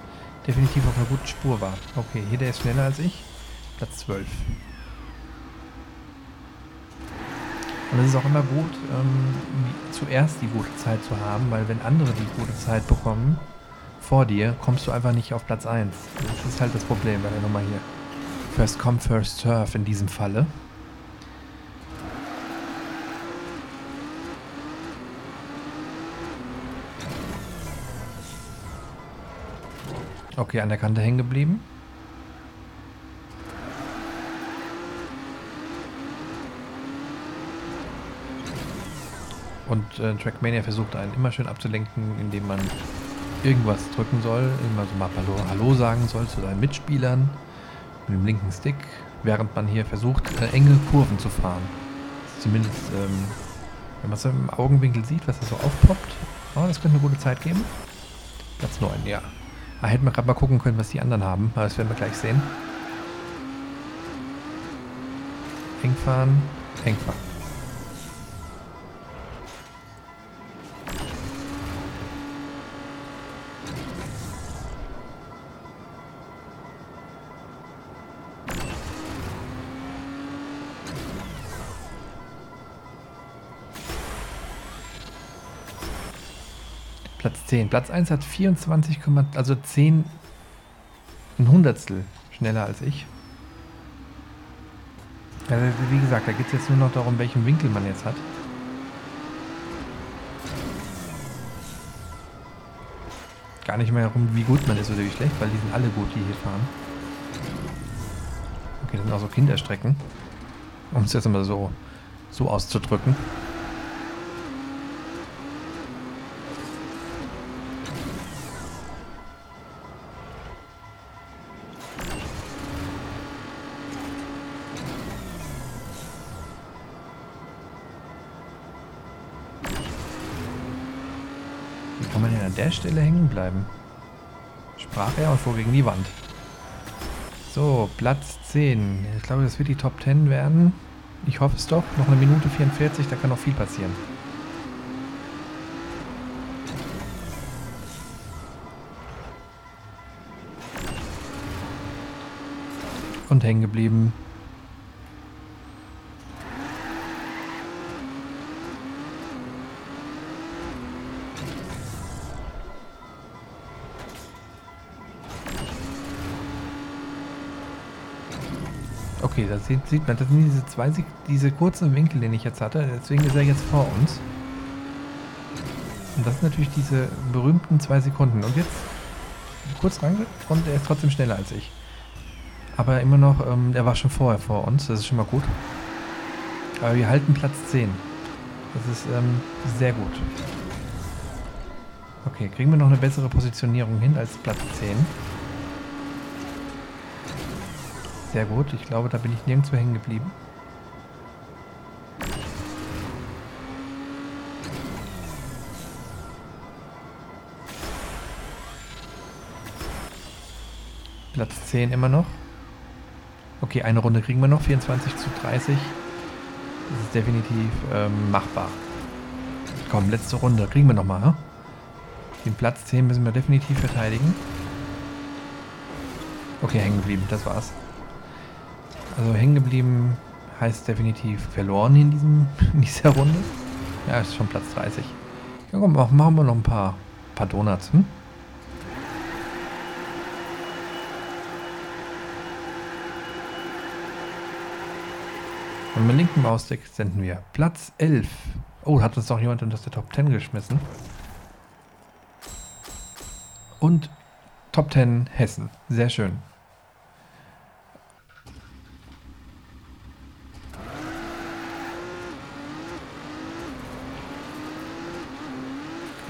definitiv 0.48 0.88
auf 0.88 0.96
einer 0.98 1.06
guten 1.08 1.28
Spur 1.28 1.60
war. 1.60 1.74
Okay, 1.98 2.24
hier 2.30 2.38
der 2.38 2.52
ist 2.52 2.62
schneller 2.62 2.84
als 2.84 3.00
ich. 3.00 3.22
Platz 3.78 3.98
12. 3.98 4.26
Und 7.92 8.00
es 8.00 8.08
ist 8.08 8.16
auch 8.16 8.24
immer 8.26 8.42
gut, 8.42 8.72
ähm, 8.98 9.34
zuerst 9.92 10.42
die 10.42 10.48
gute 10.48 10.74
Zeit 10.78 11.04
zu 11.04 11.20
haben, 11.20 11.52
weil 11.52 11.68
wenn 11.68 11.82
andere 11.82 12.14
die 12.14 12.40
gute 12.40 12.56
Zeit 12.58 12.88
bekommen, 12.88 13.38
vor 14.00 14.26
dir, 14.26 14.56
kommst 14.62 14.88
du 14.88 14.92
einfach 14.92 15.12
nicht 15.12 15.34
auf 15.34 15.46
Platz 15.46 15.66
1. 15.66 15.94
Das 16.16 16.54
ist 16.54 16.62
halt 16.62 16.74
das 16.74 16.86
Problem 16.86 17.22
bei 17.22 17.30
der 17.30 17.42
Nummer 17.42 17.60
hier. 17.60 17.80
First 18.56 18.80
come, 18.80 18.98
first 18.98 19.40
serve 19.40 19.78
in 19.78 19.84
diesem 19.84 20.08
Falle. 20.08 20.46
Okay, 30.40 30.62
an 30.62 30.70
der 30.70 30.78
Kante 30.78 31.02
hängen 31.02 31.18
geblieben. 31.18 31.60
Und 39.68 40.00
äh, 40.00 40.16
Trackmania 40.16 40.64
versucht 40.64 40.96
einen 40.96 41.14
immer 41.14 41.34
schön 41.34 41.46
abzulenken, 41.46 42.18
indem 42.22 42.48
man 42.48 42.60
irgendwas 43.44 43.82
drücken 43.98 44.22
soll, 44.22 44.50
immer 44.72 44.86
so 44.86 44.96
mal 44.98 45.10
Hallo, 45.18 45.36
Hallo 45.50 45.74
sagen 45.74 46.08
soll 46.08 46.26
zu 46.28 46.40
seinen 46.40 46.62
Mitspielern 46.62 47.30
mit 48.08 48.18
dem 48.18 48.26
linken 48.26 48.52
Stick, 48.54 48.76
während 49.24 49.54
man 49.58 49.68
hier 49.68 49.86
versucht, 49.86 50.24
äh, 50.42 50.56
enge 50.56 50.80
Kurven 50.90 51.20
zu 51.20 51.28
fahren. 51.28 51.62
Zumindest, 52.40 52.74
ähm, 52.96 53.26
wenn 54.02 54.10
man 54.10 54.18
es 54.18 54.24
im 54.24 54.50
Augenwinkel 54.52 55.04
sieht, 55.04 55.28
was 55.28 55.38
da 55.38 55.46
so 55.46 55.56
aufpoppt. 55.56 56.14
Oh, 56.56 56.64
das 56.66 56.82
könnte 56.82 56.98
eine 56.98 57.08
gute 57.08 57.20
Zeit 57.20 57.42
geben. 57.42 57.66
Platz 58.58 58.80
9, 58.80 59.06
ja. 59.06 59.22
Da 59.82 59.88
hätten 59.88 60.04
wir 60.04 60.12
gerade 60.12 60.28
mal 60.28 60.34
gucken 60.34 60.60
können, 60.60 60.78
was 60.78 60.90
die 60.90 61.02
anderen 61.02 61.24
haben. 61.24 61.52
Aber 61.56 61.64
das 61.64 61.78
werden 61.78 61.90
wir 61.90 61.96
gleich 61.96 62.16
sehen. 62.16 62.42
Eng 65.84 65.96
fahren, 66.04 66.42
10. 87.50 87.68
Platz 87.68 87.90
1 87.90 88.12
hat 88.12 88.24
24, 88.24 89.00
also 89.34 89.56
10 89.56 90.06
ein 91.40 91.48
Hundertstel 91.48 92.06
schneller 92.38 92.66
als 92.66 92.82
ich. 92.82 93.08
Also 95.50 95.66
wie 95.90 96.00
gesagt, 96.00 96.28
da 96.28 96.32
geht 96.32 96.46
es 96.46 96.54
jetzt 96.54 96.70
nur 96.70 96.78
noch 96.78 96.94
darum, 96.94 97.18
welchen 97.18 97.44
Winkel 97.48 97.72
man 97.72 97.88
jetzt 97.88 98.06
hat. 98.06 98.14
Gar 103.66 103.78
nicht 103.78 103.92
mehr 103.92 104.04
darum, 104.04 104.30
wie 104.34 104.44
gut 104.44 104.68
man 104.68 104.78
ist 104.78 104.92
oder 104.92 105.00
wie 105.00 105.10
schlecht, 105.10 105.34
weil 105.40 105.50
die 105.50 105.58
sind 105.58 105.74
alle 105.74 105.88
gut, 105.88 106.08
die 106.14 106.20
hier 106.20 106.36
fahren. 106.36 106.62
Okay, 108.84 108.98
das 108.98 109.06
sind 109.06 109.12
auch 109.12 109.22
so 109.22 109.28
Kinderstrecken. 109.28 109.96
Um 110.92 111.04
es 111.04 111.14
jetzt 111.14 111.28
mal 111.28 111.44
so, 111.44 111.72
so 112.30 112.48
auszudrücken. 112.48 113.16
Stelle 132.80 133.02
hängen 133.02 133.28
bleiben. 133.28 133.66
Sprach 134.78 135.12
er 135.18 135.32
und 135.32 135.40
fuhr 135.42 135.54
gegen 135.56 135.74
die 135.74 135.84
Wand. 135.84 136.06
So, 137.54 137.90
Platz 137.98 138.40
10. 138.52 139.06
Ich 139.18 139.24
glaube, 139.24 139.44
das 139.44 139.60
wird 139.60 139.68
die 139.68 139.76
Top 139.76 140.02
10 140.02 140.30
werden. 140.30 140.72
Ich 141.28 141.42
hoffe 141.42 141.58
es 141.58 141.68
doch. 141.68 141.84
Noch 141.98 142.08
eine 142.08 142.16
Minute 142.16 142.48
44, 142.48 143.08
da 143.10 143.18
kann 143.18 143.32
noch 143.32 143.38
viel 143.38 143.54
passieren. 143.54 143.92
Und 153.28 153.44
hängen 153.44 153.62
geblieben. 153.62 154.14
Okay, 169.22 169.48
da 169.50 169.58
sieht, 169.60 169.86
sieht 169.88 170.08
man, 170.08 170.16
das 170.16 170.28
sind 170.30 170.46
diese 170.46 170.66
zwei, 170.66 170.92
diese 171.28 171.52
kurzen 171.52 171.94
Winkel, 171.94 172.22
den 172.22 172.34
ich 172.34 172.44
jetzt 172.44 172.62
hatte. 172.62 172.88
Deswegen 173.02 173.24
ist 173.26 173.36
er 173.36 173.42
jetzt 173.42 173.62
vor 173.66 173.86
uns. 174.00 174.20
Und 176.16 176.26
das 176.26 176.40
sind 176.40 176.44
natürlich 176.44 176.70
diese 176.76 177.08
berühmten 177.34 177.80
zwei 177.80 178.00
Sekunden. 178.00 178.44
Und 178.44 178.56
jetzt 178.56 178.72
kurz 179.80 180.02
ran 180.02 180.26
und 180.50 180.68
er 180.68 180.76
ist 180.76 180.86
trotzdem 180.86 181.12
schneller 181.12 181.36
als 181.36 181.52
ich. 181.52 181.72
Aber 182.78 183.02
immer 183.02 183.18
noch, 183.18 183.46
ähm, 183.46 183.72
er 183.74 183.86
war 183.86 183.96
schon 183.96 184.10
vorher 184.10 184.40
vor 184.40 184.66
uns, 184.66 184.88
das 184.88 185.00
ist 185.00 185.08
schon 185.08 185.18
mal 185.18 185.26
gut. 185.26 185.44
Aber 186.82 186.96
wir 186.96 187.10
halten 187.10 187.34
Platz 187.34 187.54
10. 187.72 187.90
Das 188.74 188.98
ist 188.98 189.06
ähm, 189.14 189.42
sehr 189.78 189.92
gut. 189.94 190.12
Okay, 192.26 192.50
kriegen 192.50 192.72
wir 192.72 192.78
noch 192.78 192.88
eine 192.88 192.98
bessere 192.98 193.28
Positionierung 193.28 194.00
hin 194.00 194.16
als 194.18 194.38
Platz 194.38 194.60
10. 194.80 194.90
Sehr 198.32 198.46
gut, 198.46 198.74
ich 198.74 198.86
glaube, 198.86 199.10
da 199.10 199.18
bin 199.18 199.34
ich 199.34 199.48
nirgendwo 199.48 199.76
hängen 199.76 199.96
geblieben. 199.96 200.32
Platz 211.34 211.68
10 211.68 211.92
immer 211.92 212.10
noch. 212.10 212.26
Okay, 213.62 213.82
eine 213.82 214.00
Runde 214.00 214.22
kriegen 214.22 214.42
wir 214.42 214.48
noch. 214.48 214.62
24 214.62 215.16
zu 215.18 215.30
30. 215.42 215.76
Das 216.90 217.00
ist 217.00 217.16
definitiv 217.16 217.72
ähm, 217.94 218.30
machbar. 218.30 218.68
Komm, 219.90 220.10
letzte 220.10 220.36
Runde. 220.36 220.68
Kriegen 220.68 220.88
wir 220.88 220.94
nochmal. 220.94 221.20
Ne? 221.20 221.36
Den 222.46 222.54
Platz 222.54 222.86
10 222.86 223.08
müssen 223.08 223.26
wir 223.26 223.32
definitiv 223.32 223.80
verteidigen. 223.80 224.36
Okay, 226.62 226.80
hängen 226.80 226.98
geblieben. 226.98 227.24
Das 227.30 227.46
war's. 227.46 227.72
Also 229.18 229.34
hängen 229.34 229.56
geblieben 229.56 230.18
heißt 230.60 230.88
definitiv 230.88 231.42
verloren 231.54 231.96
in, 231.96 232.12
diesem, 232.12 232.48
in 232.74 232.82
dieser 232.82 233.10
Runde. 233.10 233.36
Ja, 234.08 234.20
ist 234.20 234.36
schon 234.36 234.48
Platz 234.48 234.64
30. 234.74 235.04
Ja, 235.72 235.80
komm, 235.80 235.94
machen 235.94 236.36
wir 236.36 236.44
noch 236.44 236.56
ein 236.56 236.64
paar, 236.64 236.96
paar 237.36 237.48
Donuts. 237.48 237.92
Hm? 237.94 238.06
Und 245.96 246.08
mit 246.08 246.16
linken 246.16 246.42
Maustick 246.42 246.88
senden 246.88 247.22
wir 247.22 247.44
Platz 247.52 247.92
11. 247.98 248.28
Oh, 248.86 249.02
hat 249.02 249.18
uns 249.18 249.28
doch 249.28 249.40
jemand 249.40 249.62
das 249.74 249.82
der 249.82 249.92
Top 249.92 250.14
10 250.14 250.30
geschmissen. 250.30 250.80
Und 253.80 254.10
Top 254.72 254.94
10 254.94 255.28
Hessen. 255.34 255.70
Sehr 255.90 256.10
schön. 256.10 256.49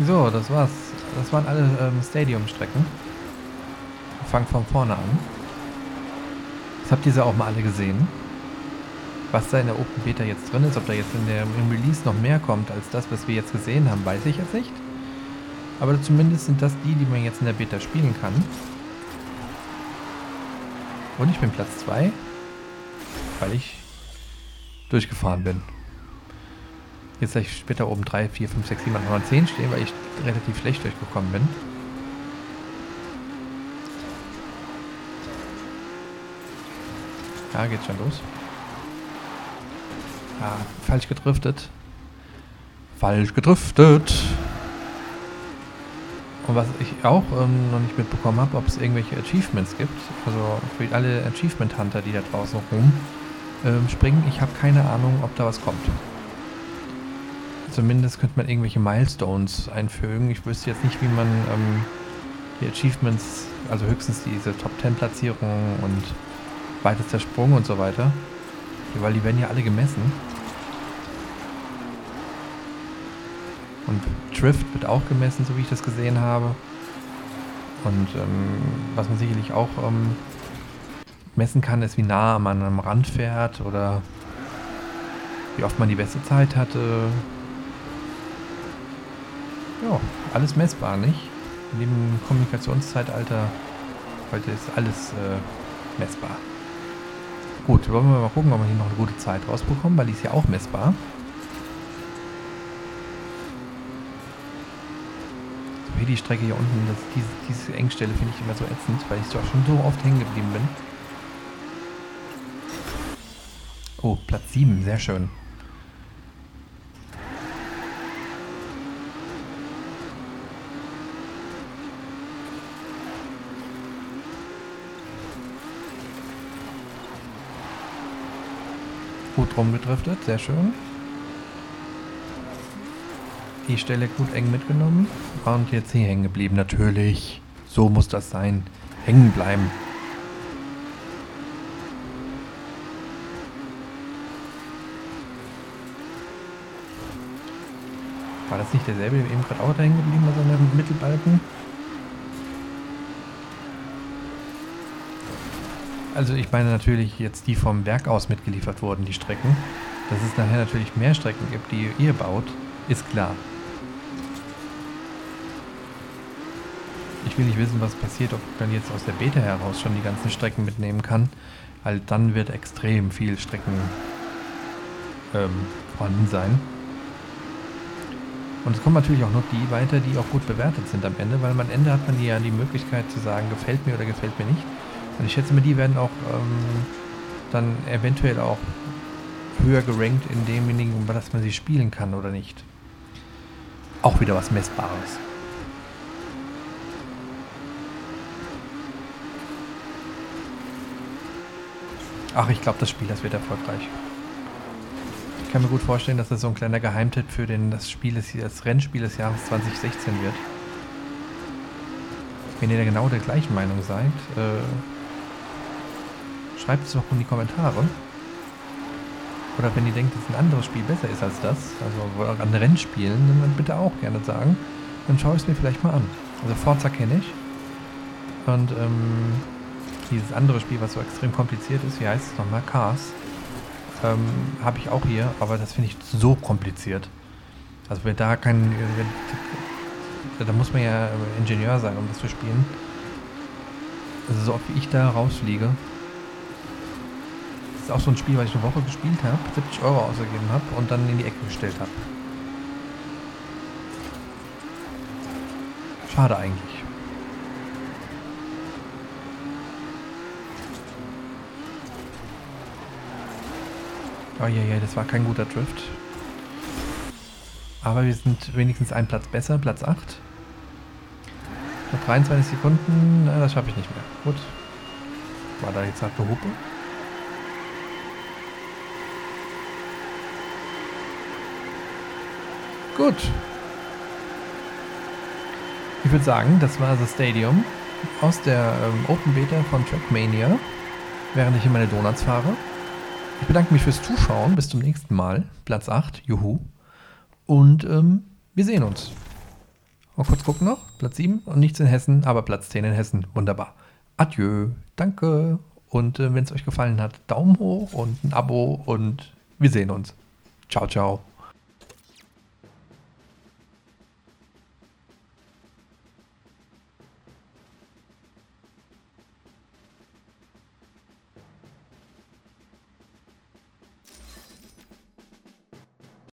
So, 0.10 0.28
das 0.32 0.50
war's. 0.50 0.72
Das 1.16 1.32
waren 1.32 1.46
alle 1.46 1.60
ähm, 1.80 2.02
Stadium-Strecken. 2.02 2.84
Fangen 4.32 4.48
von 4.48 4.66
vorne 4.66 4.96
an. 4.96 5.20
Das 6.82 6.94
habt 6.94 7.06
ihr 7.06 7.12
sie 7.12 7.24
auch 7.24 7.36
mal 7.36 7.46
alle 7.46 7.62
gesehen. 7.62 8.08
Was 9.32 9.52
da 9.52 9.60
in 9.60 9.68
der 9.68 9.76
Open 9.76 10.02
Beta 10.04 10.24
jetzt 10.24 10.52
drin 10.52 10.64
ist, 10.64 10.78
ob 10.78 10.88
da 10.88 10.94
jetzt 10.94 11.14
in 11.14 11.28
der, 11.28 11.44
im 11.44 11.70
Release 11.70 12.02
noch 12.06 12.16
mehr 12.16 12.40
kommt 12.40 12.72
als 12.72 12.90
das, 12.90 13.06
was 13.12 13.28
wir 13.28 13.36
jetzt 13.36 13.52
gesehen 13.52 13.88
haben, 13.88 14.04
weiß 14.04 14.26
ich 14.26 14.38
jetzt 14.38 14.56
nicht. 14.56 14.72
Aber 15.80 16.02
zumindest 16.02 16.48
sind 16.48 16.60
das 16.60 16.74
die, 16.84 16.96
die 16.96 17.06
man 17.06 17.24
jetzt 17.24 17.42
in 17.42 17.46
der 17.46 17.54
Beta 17.54 17.80
spielen 17.80 18.16
kann. 18.20 18.34
Und 21.20 21.30
ich 21.30 21.38
bin 21.38 21.52
Platz 21.52 21.78
2, 21.86 22.12
weil 23.42 23.54
ich 23.54 23.78
durchgefahren 24.90 25.44
bin. 25.44 25.79
Jetzt 27.22 27.36
habe 27.36 27.42
ich 27.42 27.58
später 27.58 27.88
oben 27.88 28.06
3, 28.06 28.30
4, 28.30 28.48
5, 28.50 28.68
6, 28.68 28.84
7, 28.86 28.96
8, 28.96 29.10
9, 29.10 29.26
10 29.26 29.48
stehen, 29.48 29.72
weil 29.72 29.82
ich 29.82 29.94
relativ 30.26 30.60
schlecht 30.60 30.84
durchgekommen 30.84 31.32
bin. 31.32 31.48
Ja, 37.54 37.66
geht 37.66 37.84
schon 37.86 37.98
los. 37.98 38.22
Ja, 40.40 40.56
falsch 40.88 41.10
gedriftet. 41.10 41.70
Falsch 42.98 43.34
gedriftet. 43.34 44.14
Und 46.48 46.56
was 46.56 46.68
ich 46.80 46.94
auch 47.04 47.24
ähm, 47.38 47.72
noch 47.72 47.80
nicht 47.80 47.98
mitbekommen 47.98 48.40
habe, 48.40 48.58
ob 48.58 48.68
es 48.68 48.78
irgendwelche 48.78 49.18
Achievements 49.18 49.78
gibt. 49.78 50.00
Also 50.26 50.40
für 50.78 50.96
alle 50.96 51.26
Achievement 51.26 51.78
Hunter, 51.78 52.02
die 52.02 52.14
da 52.14 52.22
draußen 52.32 52.60
rum 52.72 52.94
ähm, 53.66 53.88
springen. 53.90 54.24
Ich 54.30 54.40
habe 54.40 54.52
keine 54.60 54.90
Ahnung, 54.90 55.20
ob 55.22 55.36
da 55.36 55.46
was 55.46 55.62
kommt. 55.62 55.84
Zumindest 57.80 58.20
könnte 58.20 58.38
man 58.38 58.50
irgendwelche 58.50 58.82
Milestones 58.82 59.70
einfügen. 59.70 60.30
Ich 60.30 60.46
wüsste 60.46 60.70
jetzt 60.70 60.84
nicht, 60.84 61.02
wie 61.02 61.08
man 61.08 61.28
ähm, 61.28 61.86
die 62.60 62.68
Achievements, 62.68 63.46
also 63.72 63.86
höchstens 63.86 64.24
diese 64.26 64.52
Top 64.58 64.72
10 64.82 64.96
Platzierungen 64.96 65.80
und 65.82 66.04
weitester 66.84 67.22
Sprung 67.22 67.54
und 67.54 67.66
so 67.66 67.78
weiter. 67.78 68.12
Weil 68.96 69.14
die 69.14 69.24
werden 69.24 69.40
ja 69.40 69.48
alle 69.48 69.62
gemessen. 69.62 70.12
Und 73.88 74.02
Drift 74.38 74.66
wird 74.74 74.86
auch 74.86 75.08
gemessen, 75.08 75.46
so 75.46 75.56
wie 75.56 75.62
ich 75.62 75.70
das 75.70 75.82
gesehen 75.82 76.20
habe. 76.20 76.54
Und 77.86 78.10
ähm, 78.14 78.58
was 78.96 79.08
man 79.08 79.18
sicherlich 79.18 79.54
auch 79.54 79.70
ähm, 79.88 80.18
messen 81.38 81.62
kann, 81.62 81.82
ist, 81.82 81.96
wie 81.96 82.04
nah 82.04 82.40
man 82.40 82.62
am 82.62 82.82
Rand 82.82 83.08
fährt 83.08 83.62
oder 83.62 84.02
wie 85.56 85.64
oft 85.64 85.80
man 85.80 85.88
die 85.88 85.96
beste 85.96 86.22
Zeit 86.26 86.58
hatte. 86.58 87.08
Ja, 89.82 90.00
alles 90.34 90.56
messbar, 90.56 90.98
nicht? 90.98 91.20
In 91.74 91.80
dem 91.80 92.20
Kommunikationszeitalter 92.28 93.50
heute 94.32 94.52
ist 94.52 94.64
alles 94.76 95.12
äh, 95.14 96.00
messbar. 96.00 96.36
Gut, 97.66 97.90
wollen 97.90 98.12
wir 98.12 98.20
mal 98.20 98.30
gucken, 98.30 98.52
ob 98.52 98.60
wir 98.60 98.66
hier 98.66 98.76
noch 98.76 98.88
eine 98.88 98.96
gute 98.96 99.18
Zeit 99.18 99.42
rausbekommen, 99.48 99.98
weil 99.98 100.08
die 100.08 100.14
ist 100.14 100.24
ja 100.24 100.32
auch 100.32 100.48
messbar. 100.48 100.94
die 106.10 106.18
Strecke 106.18 106.44
hier 106.44 106.58
unten, 106.58 106.88
das, 106.88 106.98
diese, 107.16 107.28
diese 107.48 107.78
Engstelle 107.78 108.14
finde 108.14 108.34
ich 108.36 108.44
immer 108.44 108.56
so 108.56 108.66
ätzend, 108.66 109.02
weil 109.10 109.20
ich 109.20 109.28
doch 109.28 109.46
schon 109.52 109.64
so 109.68 109.84
oft 109.86 110.04
hängen 110.04 110.20
geblieben 110.20 110.52
bin. 110.52 110.68
Oh, 114.02 114.18
Platz 114.28 114.54
7, 114.54 114.84
sehr 114.84 114.98
schön. 114.98 115.30
Gut 129.36 129.49
rumgedriftet, 129.60 130.24
sehr 130.24 130.40
schön 130.40 130.74
die 133.70 133.78
Stelle 133.78 134.08
gut 134.08 134.34
eng 134.34 134.50
mitgenommen 134.52 135.08
und 135.46 135.72
jetzt 135.72 135.92
hier 135.92 136.08
hängen 136.08 136.24
geblieben. 136.24 136.56
Natürlich, 136.56 137.40
so 137.68 137.88
muss 137.88 138.08
das 138.08 138.30
sein. 138.32 138.64
Hängen 139.06 139.32
bleiben. 139.32 139.70
War 148.50 148.58
das 148.58 148.74
nicht 148.74 148.88
derselbe, 148.88 149.18
der 149.18 149.26
eben 149.28 149.44
gerade 149.44 149.62
auch 149.62 149.74
da 149.78 149.84
hängen 149.84 149.98
geblieben 149.98 150.26
war, 150.26 150.34
so 150.34 150.42
im 150.42 150.76
Mittelbalken? 150.78 151.40
Also 156.20 156.34
ich 156.34 156.52
meine 156.52 156.70
natürlich 156.70 157.18
jetzt 157.18 157.48
die 157.48 157.56
vom 157.56 157.86
Werk 157.86 158.10
aus 158.10 158.28
mitgeliefert 158.28 158.82
wurden, 158.82 159.06
die 159.06 159.14
Strecken. 159.14 159.56
Dass 160.10 160.20
es 160.22 160.38
nachher 160.38 160.58
natürlich 160.58 160.98
mehr 160.98 161.14
Strecken 161.14 161.50
gibt, 161.50 161.72
die 161.72 161.88
ihr 161.98 162.12
baut, 162.12 162.44
ist 162.90 163.10
klar. 163.10 163.34
Ich 167.26 167.38
will 167.38 167.46
nicht 167.46 167.58
wissen, 167.58 167.80
was 167.80 167.96
passiert, 167.96 168.34
ob 168.34 168.42
man 168.60 168.74
jetzt 168.74 168.92
aus 168.92 169.06
der 169.06 169.14
Beta 169.14 169.40
heraus 169.40 169.80
schon 169.80 169.96
die 169.96 170.02
ganzen 170.02 170.30
Strecken 170.30 170.66
mitnehmen 170.66 171.02
kann. 171.02 171.30
Weil 171.86 172.02
dann 172.06 172.36
wird 172.36 172.50
extrem 172.50 173.12
viel 173.12 173.40
Strecken 173.40 173.80
ähm, 175.34 175.52
vorhanden 175.98 176.28
sein. 176.28 176.60
Und 178.66 178.76
es 178.76 178.84
kommen 178.84 178.96
natürlich 178.96 179.24
auch 179.24 179.32
noch 179.32 179.44
die 179.54 179.72
weiter, 179.72 180.02
die 180.02 180.18
auch 180.18 180.30
gut 180.32 180.46
bewertet 180.46 180.86
sind 180.90 181.06
am 181.06 181.16
Ende, 181.18 181.42
weil 181.42 181.52
am 181.52 181.62
Ende 181.62 181.94
hat 181.94 182.06
man 182.06 182.22
ja 182.22 182.38
die 182.40 182.52
Möglichkeit 182.52 183.10
zu 183.10 183.22
sagen, 183.22 183.50
gefällt 183.50 183.88
mir 183.88 183.96
oder 183.96 184.04
gefällt 184.04 184.38
mir 184.38 184.48
nicht. 184.48 184.64
Und 185.20 185.26
ich 185.26 185.34
schätze 185.34 185.54
mal, 185.54 185.62
die 185.62 185.76
werden 185.78 185.98
auch 185.98 186.10
ähm, 186.34 186.86
dann 187.52 187.76
eventuell 187.92 188.40
auch 188.40 188.58
höher 189.64 189.82
gerankt 189.82 190.32
in 190.32 190.46
demjenigen, 190.46 190.94
um 190.96 191.06
das 191.06 191.34
man 191.34 191.42
sie 191.42 191.52
spielen 191.52 191.92
kann 191.92 192.14
oder 192.14 192.32
nicht. 192.32 192.64
Auch 194.02 194.22
wieder 194.22 194.34
was 194.34 194.50
Messbares. 194.50 195.20
Ach, 202.34 202.50
ich 202.50 202.62
glaube, 202.62 202.78
das 202.80 202.90
Spiel, 202.90 203.08
das 203.08 203.22
wird 203.22 203.34
erfolgreich. 203.34 203.82
Ich 205.44 205.52
kann 205.52 205.64
mir 205.64 205.68
gut 205.68 205.82
vorstellen, 205.82 206.18
dass 206.18 206.30
das 206.30 206.42
so 206.42 206.48
ein 206.48 206.54
kleiner 206.54 206.80
Geheimtipp 206.80 207.30
für 207.30 207.46
den, 207.46 207.72
das, 207.72 207.90
Spiel 207.90 208.14
des, 208.14 208.32
das 208.40 208.64
Rennspiel 208.66 209.02
des 209.02 209.18
Jahres 209.18 209.44
2016 209.48 210.14
wird. 210.22 210.34
Wenn 212.62 212.70
ihr 212.70 212.78
da 212.78 212.84
genau 212.86 213.10
der 213.10 213.20
gleichen 213.20 213.54
Meinung 213.56 213.82
seid, 213.82 214.06
äh, 214.38 214.62
schreibt 216.70 216.86
es 216.86 216.94
doch 216.94 217.02
in 217.10 217.18
die 217.18 217.26
Kommentare. 217.26 217.84
Oder 219.58 219.76
wenn 219.76 219.88
ihr 219.88 219.94
denkt, 219.94 220.14
dass 220.16 220.30
ein 220.30 220.40
anderes 220.40 220.66
Spiel 220.66 220.84
besser 220.84 221.10
ist 221.10 221.24
als 221.24 221.34
das, 221.42 221.58
also 221.84 222.44
an 222.44 222.54
Rennspielen, 222.54 223.18
dann 223.42 223.54
bitte 223.58 223.76
auch 223.76 223.92
gerne 224.02 224.20
sagen. 224.24 224.56
Dann 225.08 225.18
schaue 225.18 225.36
ich 225.36 225.42
es 225.42 225.48
mir 225.48 225.56
vielleicht 225.56 225.84
mal 225.84 225.96
an. 225.96 226.04
Also 226.44 226.54
Forza 226.54 226.90
kenne 226.90 227.22
ich. 227.22 227.34
Und 228.46 228.70
ähm, 228.70 229.34
dieses 230.12 230.32
andere 230.32 230.60
Spiel, 230.60 230.80
was 230.80 230.94
so 230.94 231.00
extrem 231.00 231.34
kompliziert 231.34 231.82
ist, 231.88 232.00
wie 232.00 232.08
heißt 232.08 232.34
es 232.34 232.38
nochmal? 232.38 232.62
Cars. 232.62 233.14
Ähm, 234.04 234.20
Habe 234.64 234.78
ich 234.78 234.90
auch 234.90 235.04
hier, 235.08 235.32
aber 235.40 235.58
das 235.58 235.74
finde 235.74 235.90
ich 235.90 235.98
so 236.06 236.36
kompliziert. 236.36 237.10
Also 237.90 238.04
wer 238.04 238.14
da 238.14 238.36
kein... 238.36 238.76
da 240.38 240.54
muss 240.54 240.72
man 240.72 240.84
ja 240.84 241.10
Ingenieur 241.40 241.80
sein, 241.80 241.98
um 241.98 242.08
das 242.10 242.20
zu 242.20 242.30
spielen. 242.30 242.64
Also 244.30 244.42
so 244.44 244.54
oft 244.54 244.64
wie 244.70 244.78
ich 244.78 244.88
da 244.90 245.10
rausfliege, 245.10 245.72
ist 247.90 247.96
auch 247.96 248.00
so 248.00 248.12
ein 248.12 248.18
Spiel, 248.18 248.38
was 248.38 248.46
ich 248.46 248.54
eine 248.54 248.64
Woche 248.64 248.82
gespielt 248.82 249.18
habe, 249.24 249.38
70 249.56 249.82
Euro 249.82 249.98
ausgegeben 249.98 250.48
habe 250.52 250.64
und 250.78 250.92
dann 250.92 251.10
in 251.10 251.18
die 251.18 251.26
Ecke 251.26 251.44
gestellt 251.46 251.74
habe. 251.80 251.90
Schade 256.14 256.38
eigentlich. 256.38 256.84
Oh 264.42 264.46
ja, 264.46 264.62
ja, 264.64 264.80
das 264.80 264.96
war 264.96 265.04
kein 265.04 265.26
guter 265.26 265.46
Drift. 265.46 265.84
Aber 267.84 268.06
wir 268.06 268.14
sind 268.14 268.56
wenigstens 268.56 268.94
einen 268.94 269.08
Platz 269.08 269.28
besser, 269.28 269.58
Platz 269.58 269.84
8. 269.84 269.98
Noch 271.92 272.06
23 272.06 272.52
Sekunden, 272.52 273.26
das 273.26 273.54
schaffe 273.54 273.72
ich 273.72 273.78
nicht 273.78 273.90
mehr. 273.96 274.04
Gut. 274.24 274.36
War 275.62 275.74
da 275.74 275.84
jetzt 275.84 276.02
halt 276.02 276.14
eine 276.18 276.30
Hupe? 276.30 276.48
Gut. 283.00 283.16
Ich 286.04 286.12
würde 286.12 286.26
sagen, 286.26 286.58
das 286.60 286.82
war 286.82 286.98
das 286.98 287.14
Stadium 287.14 287.64
aus 288.20 288.42
der 288.42 288.74
ähm, 288.84 289.06
Open 289.08 289.34
Beta 289.34 289.64
von 289.70 289.86
Trackmania, 289.86 290.60
während 291.34 291.56
ich 291.56 291.66
in 291.66 291.72
meine 291.72 291.88
Donuts 291.88 292.24
fahre. 292.24 292.58
Ich 293.40 293.48
bedanke 293.48 293.74
mich 293.74 293.84
fürs 293.84 294.02
Zuschauen. 294.02 294.54
Bis 294.54 294.68
zum 294.68 294.82
nächsten 294.82 295.16
Mal. 295.16 295.46
Platz 295.64 295.88
8, 295.88 296.24
juhu. 296.26 296.60
Und 297.46 297.86
ähm, 297.86 298.24
wir 298.54 298.66
sehen 298.66 298.84
uns. 298.84 299.12
Mal 300.18 300.26
kurz 300.26 300.44
gucken 300.44 300.68
noch. 300.68 300.80
Platz 300.98 301.16
7 301.16 301.40
und 301.46 301.58
nichts 301.58 301.80
in 301.80 301.88
Hessen, 301.88 302.26
aber 302.26 302.42
Platz 302.42 302.68
10 302.68 302.84
in 302.84 302.92
Hessen. 302.92 303.28
Wunderbar. 303.34 303.76
Adieu. 304.18 304.72
Danke. 304.98 305.60
Und 305.88 306.20
äh, 306.20 306.34
wenn 306.34 306.44
es 306.44 306.52
euch 306.52 306.66
gefallen 306.66 307.00
hat, 307.00 307.14
Daumen 307.28 307.60
hoch 307.60 307.94
und 307.94 308.22
ein 308.26 308.34
Abo 308.34 308.84
und 308.86 309.32
wir 309.58 309.70
sehen 309.70 309.90
uns. 309.90 310.14
Ciao, 310.68 310.86
ciao. 310.86 311.22